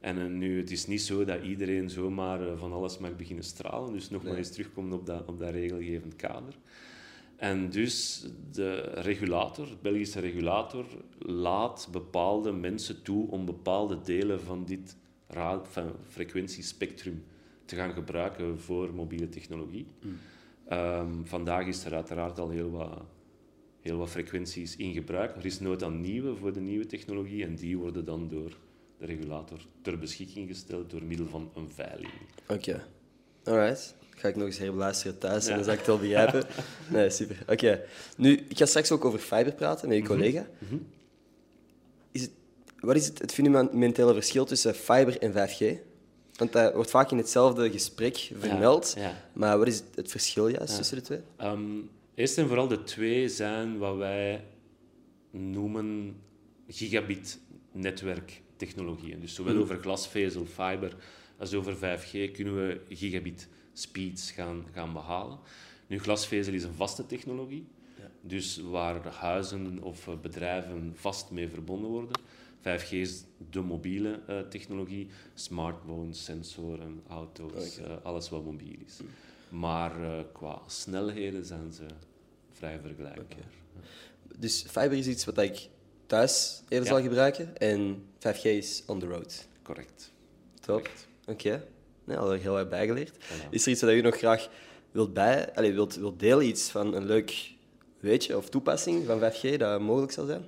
En 0.00 0.19
eh, 0.19 0.26
nu, 0.26 0.59
het 0.61 0.71
is 0.71 0.87
niet 0.87 1.03
zo 1.03 1.25
dat 1.25 1.43
iedereen 1.43 1.91
zomaar 1.91 2.41
eh, 2.49 2.59
van 2.59 2.73
alles 2.73 2.99
mag 2.99 3.17
beginnen 3.17 3.45
stralen. 3.45 3.93
Dus 3.93 4.11
nog 4.11 4.23
maar 4.23 4.31
Nee. 4.31 4.41
eens 4.41 4.50
terugkomen 4.53 4.99
op 4.99 5.07
dat, 5.07 5.25
op 5.26 5.38
dat 5.38 5.50
regelgevend 5.50 6.17
kader. 6.17 6.55
En 7.37 7.71
dus 7.71 8.26
de 8.52 8.81
regulator, 8.81 9.66
de 9.66 9.76
Belgische 9.83 10.21
regulator, 10.21 10.87
laat 11.19 11.88
bepaalde 11.93 12.52
mensen 12.52 13.02
toe 13.02 13.31
om 13.31 13.45
bepaalde 13.45 14.00
delen 14.00 14.40
van 14.40 14.64
dit 14.64 14.97
van 15.62 15.93
frequentiespectrum 16.09 17.25
te 17.64 17.76
gaan 17.76 17.93
gebruiken 17.93 18.61
voor 18.61 18.95
mobiele 18.95 19.28
technologie. 19.28 19.87
Ehm, 20.69 21.25
vandaag 21.25 21.66
is 21.66 21.85
er 21.85 21.95
uiteraard 21.95 22.38
al 22.38 22.49
heel 22.49 22.71
wat, 22.71 23.02
heel 23.81 23.97
wat 23.97 24.11
frequenties 24.11 24.76
in 24.76 24.93
gebruik. 24.93 25.37
Er 25.37 25.47
is 25.47 25.61
nood 25.61 25.83
aan 25.83 26.00
nieuwe 26.00 26.37
voor 26.37 26.52
de 26.52 26.61
nieuwe 26.61 26.87
technologie 26.87 27.45
en 27.45 27.55
die 27.55 27.78
worden 27.78 28.05
dan 28.05 28.28
door 28.28 28.57
de 28.99 29.07
regulator 29.07 29.59
ter 29.83 29.99
beschikking 29.99 30.49
gesteld 30.49 30.90
door 30.90 31.05
middel 31.05 31.26
van 31.26 31.50
een 31.55 31.69
veiling. 31.69 32.12
Oké. 32.49 32.87
Alright. 33.45 33.97
Ga 34.18 34.28
ik 34.28 34.37
nog 34.37 34.46
eens 34.46 34.58
herbeluisteren 34.58 35.18
thuis 35.18 35.44
en 35.44 35.50
Ja. 35.50 35.54
dan 35.56 35.64
zal 35.64 35.73
ik 35.73 35.78
het 35.78 35.88
wel 35.88 35.99
begrijpen. 35.99 36.44
Nee, 36.88 37.11
super. 37.11 37.37
Oké. 37.46 37.80
Nu, 38.16 38.44
ik 38.49 38.58
ga 38.58 38.66
straks 38.66 38.90
ook 38.92 39.04
over 39.04 39.18
fiber 39.18 39.52
praten 39.52 39.88
met 39.88 39.96
je 39.96 40.04
collega. 40.04 40.46
Is 42.12 42.20
het, 42.23 42.30
wat 42.80 42.96
is 42.96 43.06
het, 43.06 43.18
het 43.18 43.32
fundamentele 43.32 44.12
verschil 44.14 44.44
tussen 44.44 44.75
fiber 44.75 45.18
en 45.18 45.32
5G? 45.32 45.64
Want 46.37 46.52
dat 46.52 46.75
wordt 46.75 46.90
vaak 46.90 47.11
in 47.11 47.16
hetzelfde 47.16 47.70
gesprek 47.70 48.30
vermeld. 48.38 48.94
ja. 48.99 49.23
Maar 49.32 49.58
wat 49.58 49.66
is 49.66 49.82
het, 49.94 50.11
verschil 50.11 50.49
juist 50.49 50.76
tussen 50.76 50.96
de 50.96 51.02
twee? 51.02 51.20
Ehm, 51.37 51.61
eerst 52.14 52.38
en 52.38 52.46
vooral 52.46 52.68
de 52.68 52.82
twee 52.82 53.28
zijn 53.28 53.78
wat 53.78 53.96
wij 53.96 54.44
noemen 55.30 56.16
gigabit 56.68 57.38
netwerk 57.73 58.42
technologieën. 58.56 59.20
Dus 59.20 59.35
zowel 59.35 59.56
over 59.56 59.76
glasvezel, 59.80 60.44
fiber, 60.46 60.96
als 61.38 61.54
over 61.54 61.76
5G 61.76 62.30
kunnen 62.32 62.56
we 62.66 62.80
gigabit 62.88 63.49
speeds 63.78 64.30
gaan, 64.30 64.66
gaan 64.73 64.92
behalen. 64.92 65.38
Nu, 65.87 65.99
glasvezel 65.99 66.54
is 66.54 66.62
een 66.62 66.75
vaste 66.75 67.06
technologie, 67.06 67.66
dus 68.21 68.56
waar 68.56 69.06
huizen 69.06 69.83
of 69.83 70.09
eh, 70.09 70.14
bedrijven 70.23 70.92
vast 70.95 71.30
mee 71.30 71.49
verbonden 71.49 71.90
worden. 71.90 72.21
5G 72.61 72.88
is 72.90 73.25
de 73.50 73.61
mobiele 73.61 74.21
uh, 74.28 74.40
technologie, 74.40 75.09
smartphones, 75.35 76.25
sensoren, 76.25 77.02
auto's, 77.09 77.78
uh, 77.78 77.87
alles 78.02 78.28
wat 78.28 78.45
mobiel 78.45 78.76
is. 78.87 79.00
Maar 79.49 80.00
uh, 80.00 80.18
qua 80.33 80.62
snelheden 80.66 81.45
zijn 81.45 81.73
ze 81.73 81.87
vrij 82.52 82.78
vergelijkbaar. 82.80 83.25
Okay. 83.25 83.45
Dus 84.38 84.62
fiber 84.62 84.92
is 84.92 85.06
iets 85.06 85.25
wat 85.25 85.38
ik 85.38 85.68
thuis 86.06 86.62
eerder 86.68 86.88
ja. 86.88 86.95
zal 86.95 87.02
gebruiken 87.02 87.56
en 87.56 88.04
5G 88.18 88.42
is 88.42 88.83
on 88.87 88.99
the 88.99 89.06
road. 89.06 89.49
Correct. 89.62 90.12
Top. 90.61 90.90
Oké. 91.26 91.30
Okay. 91.30 91.62
Nee, 92.07 92.17
al 92.17 92.31
heel 92.31 92.59
erg 92.59 92.69
bijgeleerd. 92.69 93.17
Is 93.51 93.65
er 93.65 93.71
iets 93.71 93.81
dat 93.81 93.91
u 93.91 94.01
nog 94.01 94.17
graag 94.17 94.49
wilt, 94.91 95.15
bij, 95.15 95.55
allez, 95.55 95.73
wilt, 95.73 95.97
wilt 95.97 96.21
delen? 96.21 96.47
Iets 96.47 96.71
van 96.71 96.95
een 96.95 97.07
leuk 97.07 97.55
weetje 98.01 98.37
of 98.37 98.49
toepassing 98.49 99.07
van 99.07 99.21
5G 99.21 99.57
dat 99.57 99.81
mogelijk 99.81 100.13
zal 100.13 100.27
zijn? 100.27 100.47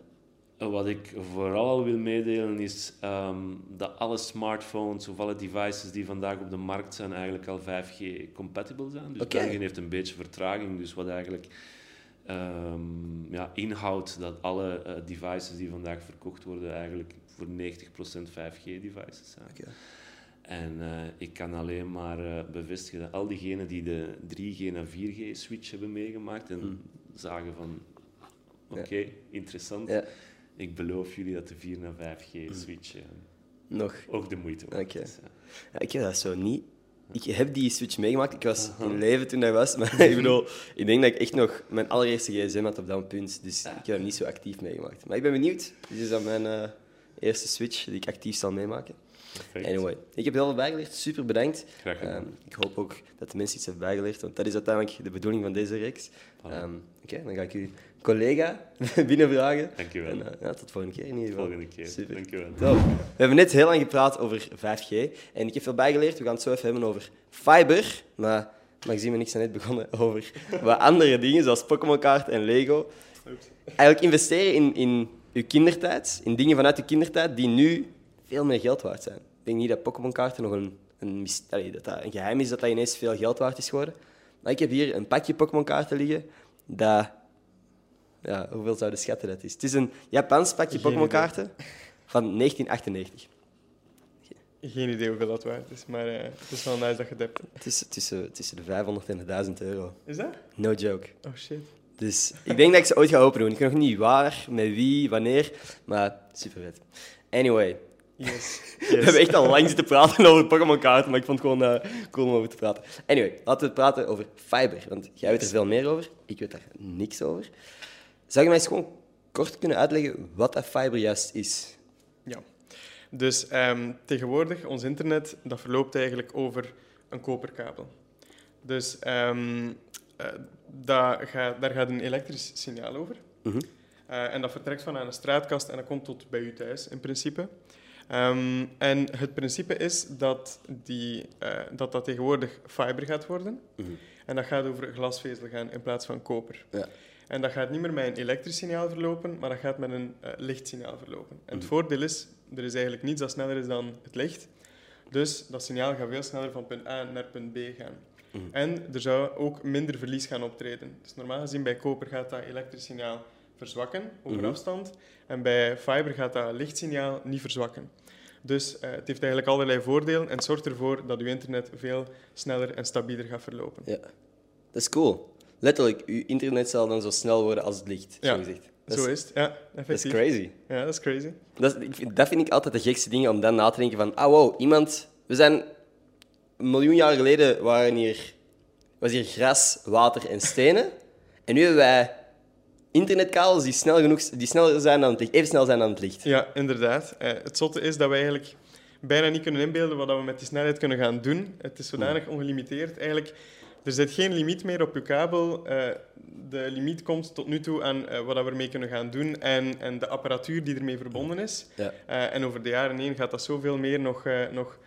Wat 0.59 0.87
ik 0.87 1.15
vooral 1.33 1.85
wil 1.85 1.99
meedelen 1.99 2.59
is 2.59 2.93
um, 3.05 3.65
dat 3.77 3.99
alle 3.99 4.17
smartphones 4.17 5.09
of 5.09 5.21
alle 5.21 5.35
devices 5.35 5.91
die 5.93 6.07
vandaag 6.07 6.39
op 6.39 6.51
de 6.51 6.57
markt 6.57 6.95
zijn 6.95 7.13
eigenlijk 7.13 7.47
al 7.47 7.61
5G-compatible 7.61 8.91
zijn. 8.91 9.13
Dus 9.13 9.23
okay. 9.23 9.43
België 9.43 9.59
heeft 9.59 9.77
een 9.77 9.89
beetje 9.89 10.15
vertraging, 10.15 10.79
dus 10.79 10.95
wat 10.95 11.09
eigenlijk 11.09 11.47
um, 12.31 13.27
ja, 13.31 13.51
inhoudt 13.55 14.21
dat 14.21 14.35
alle 14.41 14.83
uh, 14.87 14.93
devices 15.07 15.57
die 15.57 15.71
vandaag 15.71 16.03
verkocht 16.03 16.45
worden 16.45 16.75
eigenlijk 16.75 17.15
voor 17.25 17.47
90% 17.47 17.51
5G-devices 18.29 19.31
zijn. 19.31 19.49
Okay. 19.51 19.73
En 20.49 20.77
uh, 20.79 21.01
ik 21.19 21.33
kan 21.33 21.55
alleen 21.55 21.91
maar 21.91 22.19
uh, 22.19 22.41
bevestigen 22.53 23.01
dat 23.01 23.13
al 23.13 23.27
diegenen 23.27 23.67
die 23.67 23.83
de 23.83 24.07
3G 24.27 24.73
naar 24.73 24.87
4G-switch 24.87 25.71
hebben 25.71 25.93
meegemaakt 25.93 26.51
en 26.51 26.61
mm. 26.61 26.81
zagen 27.15 27.55
van, 27.55 27.79
oké, 28.69 28.81
okay, 28.81 29.05
ja. 29.05 29.11
interessant. 29.31 29.89
Ja 29.89 30.05
ik 30.59 30.75
beloof 30.75 31.15
jullie 31.15 31.35
dat 31.35 31.49
de 31.49 31.55
4 31.59 31.79
naar 31.79 31.93
5G-switch 31.93 32.93
hmm. 32.93 33.03
Nog. 33.79 33.95
ook 34.09 34.31
de 34.31 34.37
moeite 34.37 34.67
waard 34.69 34.91
okay. 34.91 35.03
is. 35.03 35.19
Ja. 35.73 35.79
ik 35.79 35.93
heb 35.93 36.03
dat 36.03 36.19
zo 36.19 36.35
niet. 36.35 36.63
Ik 37.13 37.25
heb 37.25 37.55
die 37.55 37.71
switch 37.71 37.99
meegemaakt. 37.99 38.35
Ik 38.35 38.43
was 38.43 38.71
-huh. 38.79 38.91
in 38.91 38.99
leven 38.99 39.29
toen 39.29 39.41
dat 39.41 39.53
was. 39.53 39.77
Maar 39.77 40.01
ik 40.11 40.17
bedoel, 40.17 40.47
ik 40.75 40.87
denk 40.87 41.03
dat 41.03 41.13
ik 41.13 41.19
echt 41.19 41.35
nog 41.35 41.63
mijn 41.69 41.89
allereerste 41.89 42.33
gsm 42.33 42.63
had 42.63 42.79
op 42.79 42.87
dat 42.87 43.09
punt. 43.09 43.43
Dus 43.43 43.65
ik 43.65 43.87
heb 43.87 43.87
hem 43.87 44.03
niet 44.03 44.15
zo 44.15 44.25
actief 44.25 44.61
meegemaakt. 44.61 45.07
Maar 45.07 45.17
ik 45.17 45.23
ben 45.23 45.33
benieuwd. 45.33 45.73
Dit 45.89 45.99
is 45.99 46.09
dan 46.09 46.25
mijn 46.25 46.71
eerste 47.21 47.49
switch 47.49 47.85
die 47.85 47.95
ik 47.95 48.09
actief 48.09 48.37
zal 48.37 48.53
meemaken. 48.53 48.95
Perfect. 49.33 49.67
Anyway, 49.67 49.97
ik 50.15 50.25
heb 50.25 50.35
heel 50.35 50.45
veel 50.45 50.55
bijgeleerd. 50.55 50.95
Super 50.95 51.25
bedankt. 51.25 51.65
Um, 51.87 52.37
ik 52.45 52.55
hoop 52.55 52.79
ook 52.79 52.97
dat 53.19 53.31
de 53.31 53.37
mensen 53.37 53.57
iets 53.57 53.67
hebben 53.67 53.87
bijgeleerd, 53.87 54.21
want 54.21 54.37
dat 54.37 54.47
is 54.47 54.55
uiteindelijk 54.55 54.97
de 55.03 55.11
bedoeling 55.11 55.43
van 55.43 55.53
deze 55.53 55.77
reeks. 55.77 56.11
Um, 56.47 56.83
Oké, 57.03 57.15
okay, 57.15 57.25
dan 57.25 57.35
ga 57.35 57.43
ik 57.43 57.55
u 57.55 57.71
collega 58.03 58.61
binnenvragen. 59.07 59.71
Dankjewel. 59.77 60.11
En, 60.11 60.19
uh, 60.19 60.27
ja, 60.41 60.55
tot 60.55 60.71
volgende 60.71 60.97
keer 60.97 61.07
in 61.07 61.15
ieder 61.15 61.29
geval. 61.29 61.45
Volgende 61.45 61.69
keer. 61.69 61.87
Super. 61.87 62.15
Dankjewel. 62.15 62.49
Top. 62.59 62.77
We 62.77 63.17
hebben 63.17 63.37
net 63.37 63.53
heel 63.53 63.67
lang 63.67 63.81
gepraat 63.81 64.19
over 64.19 64.49
5G 64.57 64.91
en 65.33 65.47
ik 65.47 65.55
heb 65.55 65.63
veel 65.63 65.75
bijgeleerd. 65.75 66.19
We 66.19 66.25
gaan 66.25 66.35
het 66.35 66.43
zo 66.43 66.53
even 66.53 66.65
hebben 66.65 66.85
over 66.85 67.11
fiber, 67.31 68.03
maar 68.15 68.51
Maxime 68.87 69.15
en 69.15 69.21
ik 69.21 69.29
zijn 69.29 69.43
net 69.43 69.53
begonnen 69.53 69.93
over 70.01 70.33
wat 70.63 70.79
andere 70.79 71.19
dingen, 71.19 71.43
zoals 71.43 71.65
Pokémon-kaart 71.65 72.29
en 72.29 72.45
Lego. 72.45 72.91
Eigenlijk 73.65 74.01
investeren 74.01 74.55
in, 74.55 74.75
in 74.75 75.09
uw 75.39 75.47
kindertijd, 75.47 76.21
in 76.25 76.37
dingen 76.37 76.57
vanuit 76.57 76.79
uw 76.79 76.85
kindertijd 76.85 77.37
die 77.37 77.49
nu 77.49 77.93
veel 78.27 78.45
meer 78.45 78.61
geld 78.61 78.83
waard 78.83 79.03
zijn. 79.03 79.17
Ik 79.17 79.45
denk 79.45 79.57
niet 79.59 79.69
dat 79.69 79.83
Pokémon-kaarten 79.83 80.43
nog 80.43 80.53
een, 80.53 80.79
een, 80.99 81.27
dat 81.73 81.85
dat 81.85 82.05
een 82.05 82.13
geheim 82.13 82.41
is 82.41 82.49
dat 82.49 82.61
dat 82.61 82.71
ineens 82.71 82.97
veel 82.97 83.17
geld 83.17 83.39
waard 83.39 83.59
is 83.59 83.69
geworden. 83.69 83.95
Maar 84.41 84.53
ik 84.53 84.59
heb 84.59 84.71
hier 84.71 84.95
een 84.95 85.07
pakje 85.07 85.35
Pokémon-kaarten 85.35 85.97
liggen 85.97 86.25
dat 86.67 87.11
ja, 88.23 88.49
hoeveel 88.51 88.75
zou 88.75 88.91
de 88.91 88.97
schatten 88.97 89.29
dat 89.29 89.43
is? 89.43 89.53
Het 89.53 89.63
is 89.63 89.73
een 89.73 89.91
Japans 90.09 90.55
pakje 90.55 90.81
Pokémon-kaarten 90.81 91.51
van 92.05 92.39
1998. 92.39 93.27
Geen 94.61 94.89
idee 94.89 95.09
hoeveel 95.09 95.27
dat 95.27 95.45
waard 95.45 95.71
is, 95.71 95.87
maar 95.87 96.07
uh, 96.07 96.23
het 96.23 96.51
is 96.51 96.65
wel 96.65 96.77
nice 96.77 96.97
dat 96.97 97.09
je 97.09 97.15
het 97.15 97.19
hebt. 97.19 97.41
Tussen, 97.89 98.33
tussen 98.33 98.57
de 98.57 98.63
500 98.63 99.09
en 99.09 99.19
de 99.19 99.25
1000 99.25 99.61
euro. 99.61 99.95
Is 100.05 100.17
dat? 100.17 100.35
No 100.55 100.73
joke. 100.73 101.09
Oh 101.27 101.35
shit. 101.35 101.59
Dus 101.99 102.33
ik 102.45 102.57
denk 102.57 102.73
dat 102.73 102.81
ik 102.81 102.87
ze 102.87 102.97
ooit 102.97 103.11
ga 103.11 103.19
open 103.19 103.41
doen. 103.41 103.51
Ik 103.51 103.59
weet 103.59 103.71
nog 103.71 103.81
niet 103.81 103.99
waar, 103.99 104.47
met 104.51 104.67
wie, 104.67 105.11
wanneer, 105.11 105.53
maar 105.85 106.17
super 106.33 106.63
vet. 106.63 106.81
Anyway. 107.31 107.77
Yes. 108.17 108.61
yes. 108.79 108.89
We 108.89 108.97
hebben 108.97 109.21
echt 109.21 109.35
al 109.35 109.49
lang 109.49 109.67
zitten 109.67 109.85
praten 109.85 110.27
over 110.31 110.47
Pokémon-kaarten, 110.47 111.11
maar 111.11 111.21
ik 111.21 111.27
vond 111.27 111.43
het 111.43 111.49
gewoon 111.49 111.75
uh, 111.75 111.91
cool 112.11 112.27
om 112.27 112.35
over 112.35 112.49
te 112.49 112.57
praten. 112.57 112.83
Anyway, 113.07 113.41
laten 113.45 113.69
we 113.69 113.75
praten 113.75 114.07
over 114.09 114.27
Fiber, 114.35 114.85
want 114.89 115.11
jij 115.15 115.31
weet 115.31 115.43
er 115.43 115.49
veel 115.49 115.65
meer 115.65 115.87
over. 115.87 116.11
Ik 116.27 116.39
weet 116.39 116.51
daar 116.51 116.67
niks 116.79 117.23
over. 117.23 117.51
Zou 118.27 118.45
je 118.45 118.51
mij 118.51 118.59
eens 118.59 118.69
gewoon 118.69 118.89
kort 119.33 119.59
kunnen 119.59 119.79
uitleggen 119.79 120.31
wat 120.35 120.53
dat 120.53 120.65
fiber 120.65 120.99
juist 120.99 121.35
is? 121.35 121.77
Ja, 122.23 122.39
dus 123.11 123.47
um, 123.53 123.99
tegenwoordig, 124.05 124.65
ons 124.65 124.83
internet, 124.83 125.37
dat 125.43 125.61
verloopt 125.61 125.95
eigenlijk 125.95 126.31
over 126.37 126.73
een 127.09 127.21
koperkabel. 127.21 127.89
Dus 128.63 128.99
um, 129.07 129.67
uh, 129.67 130.27
daar, 130.71 131.27
gaat, 131.27 131.61
daar 131.61 131.71
gaat 131.71 131.89
een 131.89 132.01
elektrisch 132.01 132.51
signaal 132.55 132.97
over. 132.97 133.17
-hmm. 133.43 133.61
uh, 134.11 134.35
en 134.35 134.41
dat 134.41 134.51
vertrekt 134.51 134.83
van 134.83 134.99
aan 134.99 135.07
een 135.07 135.13
straatkast 135.13 135.69
en 135.69 135.77
dat 135.77 135.87
komt 135.87 136.05
tot 136.05 136.31
bij 136.31 136.41
u 136.41 136.53
thuis, 136.53 136.89
in 136.89 137.01
principe. 137.01 137.49
Um, 138.13 138.71
en 138.79 139.17
het 139.17 139.35
principe 139.35 139.77
is 139.77 140.07
dat, 140.09 140.61
die, 140.85 141.29
uh, 141.43 141.51
dat 141.73 141.93
dat 141.93 142.05
tegenwoordig 142.05 142.61
fiber 142.67 143.07
gaat 143.07 143.27
worden. 143.27 143.61
-hmm. 143.75 143.99
En 144.27 144.37
dat 144.37 144.45
gaat 144.45 144.65
over 144.65 144.93
glasvezel 144.93 145.49
gaan 145.49 145.73
in 145.73 145.83
plaats 145.83 146.07
van 146.07 146.23
koper. 146.23 146.65
Ja. 146.71 146.89
En 147.29 147.41
dat 147.41 147.53
gaat 147.53 147.71
niet 147.71 147.81
meer 147.81 147.93
met 147.93 148.07
een 148.07 148.23
elektrisch 148.23 148.57
signaal 148.57 148.89
verlopen, 148.89 149.39
maar 149.39 149.51
dat 149.51 149.59
gaat 149.59 149.79
met 149.79 149.91
een 149.91 150.15
uh, 150.25 150.31
lichtsignaal 150.37 150.99
verlopen. 150.99 151.37
En 151.45 151.55
het 151.55 151.59
mhm. 151.59 151.67
voordeel 151.67 152.03
is, 152.03 152.27
er 152.55 152.65
is 152.65 152.73
eigenlijk 152.73 153.03
niets 153.03 153.21
dat 153.21 153.31
sneller 153.31 153.57
is 153.57 153.67
dan 153.67 153.95
het 154.03 154.15
licht. 154.15 154.49
Dus 155.11 155.47
dat 155.47 155.65
signaal 155.65 155.95
gaat 155.95 156.09
veel 156.09 156.23
sneller 156.23 156.51
van 156.51 156.67
punt 156.67 156.87
A 156.87 157.03
naar 157.03 157.25
punt 157.25 157.53
B 157.53 157.59
gaan. 157.79 157.95
En 158.51 158.87
er 158.93 159.01
zou 159.01 159.37
ook 159.37 159.63
minder 159.63 159.99
verlies 159.99 160.27
gaan 160.27 160.43
optreden. 160.43 160.97
Dus 161.03 161.15
normaal 161.15 161.41
gezien 161.41 161.63
bij 161.63 161.77
koper 161.77 162.07
gaat 162.07 162.31
dat 162.31 162.43
elektrisch 162.43 162.85
signaal 162.85 163.25
verzwakken 163.57 164.11
over 164.23 164.39
mhm. 164.39 164.49
afstand. 164.49 164.91
En 165.27 165.43
bij 165.43 165.77
fiber 165.77 166.15
gaat 166.15 166.33
dat 166.33 166.53
lichtsignaal 166.53 167.21
niet 167.25 167.41
verzwakken. 167.41 167.91
Dus 168.43 168.75
uh, 168.75 168.81
het 168.81 169.07
heeft 169.07 169.23
eigenlijk 169.23 169.47
allerlei 169.47 169.81
voordelen 169.81 170.29
en 170.29 170.41
zorgt 170.41 170.67
ervoor 170.67 171.07
dat 171.07 171.21
uw 171.21 171.27
internet 171.27 171.71
veel 171.75 172.05
sneller 172.33 172.75
en 172.75 172.85
stabieler 172.85 173.25
gaat 173.25 173.43
verlopen. 173.43 173.83
Ja, 173.87 173.99
dat 174.71 174.83
is 174.83 174.89
cool 174.89 175.37
letterlijk, 175.59 176.03
je 176.07 176.27
internet 176.27 176.69
zal 176.69 176.89
dan 176.89 177.03
zo 177.03 177.11
snel 177.11 177.43
worden 177.43 177.65
als 177.65 177.79
het 177.79 177.89
licht, 177.89 178.19
ja, 178.21 178.33
zo 178.33 178.39
gezegd. 178.39 178.71
Dat 178.85 178.99
zo 178.99 179.07
is 179.07 179.23
het, 179.23 179.31
ja, 179.35 179.57
effectief. 179.75 180.13
Dat 180.13 180.23
is 180.23 180.29
crazy. 180.29 180.51
Ja, 180.69 180.85
dat 180.85 180.95
is 180.95 181.01
crazy. 181.01 181.31
Dat, 181.55 181.77
is, 181.77 181.99
dat 182.15 182.29
vind 182.29 182.41
ik 182.41 182.53
altijd 182.53 182.75
de 182.75 182.81
gekste 182.81 183.11
dingen, 183.11 183.31
om 183.31 183.41
dan 183.41 183.55
na 183.55 183.71
te 183.71 183.81
denken 183.81 183.99
van, 183.99 184.15
ah 184.15 184.31
wow, 184.31 184.61
iemand... 184.61 185.09
We 185.27 185.35
zijn... 185.35 185.63
Een 186.59 186.71
miljoen 186.71 186.95
jaar 186.95 187.15
geleden 187.15 187.63
waren 187.63 187.95
hier, 187.95 188.33
was 188.99 189.13
hier 189.13 189.25
gras, 189.25 189.79
water 189.85 190.31
en 190.31 190.41
stenen. 190.41 190.91
En 191.45 191.55
nu 191.55 191.61
hebben 191.61 191.79
wij 191.79 192.15
internetkabels 192.91 193.65
die, 193.65 193.73
snel 193.73 194.01
genoeg, 194.01 194.21
die 194.21 194.47
sneller 194.47 194.81
zijn 194.81 195.01
dan 195.01 195.11
het 195.11 195.21
licht, 195.21 195.33
even 195.33 195.49
snel 195.49 195.65
zijn 195.65 195.79
dan 195.79 195.91
het 195.91 196.01
licht. 196.01 196.23
Ja, 196.23 196.47
inderdaad. 196.55 197.15
Eh, 197.19 197.33
het 197.43 197.57
zotte 197.57 197.81
is 197.81 197.97
dat 197.97 198.09
we 198.09 198.15
eigenlijk 198.15 198.55
bijna 199.01 199.29
niet 199.29 199.43
kunnen 199.43 199.61
inbeelden 199.61 199.97
wat 199.97 200.07
we 200.07 200.23
met 200.23 200.39
die 200.39 200.47
snelheid 200.47 200.79
kunnen 200.79 200.99
gaan 200.99 201.21
doen. 201.21 201.55
Het 201.61 201.79
is 201.79 201.89
zodanig 201.89 202.25
hmm. 202.25 202.33
ongelimiteerd. 202.33 202.99
Eigenlijk 202.99 203.35
er 203.85 203.93
zit 203.93 204.11
geen 204.11 204.33
limiet 204.33 204.65
meer 204.65 204.83
op 204.83 204.95
je 204.95 205.03
kabel. 205.03 205.67
Uh, 205.69 205.89
de 206.51 206.71
limiet 206.71 207.03
komt 207.03 207.35
tot 207.35 207.47
nu 207.47 207.61
toe 207.61 207.83
aan 207.83 207.97
uh, 207.97 208.21
wat 208.21 208.45
we 208.45 208.51
ermee 208.51 208.69
kunnen 208.69 208.89
gaan 208.89 209.11
doen 209.11 209.41
en, 209.41 209.81
en 209.81 209.99
de 209.99 210.09
apparatuur 210.09 210.65
die 210.65 210.75
ermee 210.75 210.99
verbonden 210.99 211.39
is. 211.39 211.67
Ja. 211.75 211.93
Uh, 212.11 212.35
en 212.35 212.45
over 212.45 212.63
de 212.63 212.69
jaren 212.69 212.99
heen 212.99 213.15
gaat 213.15 213.31
dat 213.31 213.43
zoveel 213.43 213.77
meer 213.77 214.01
nog, 214.01 214.25
nog 214.53 214.79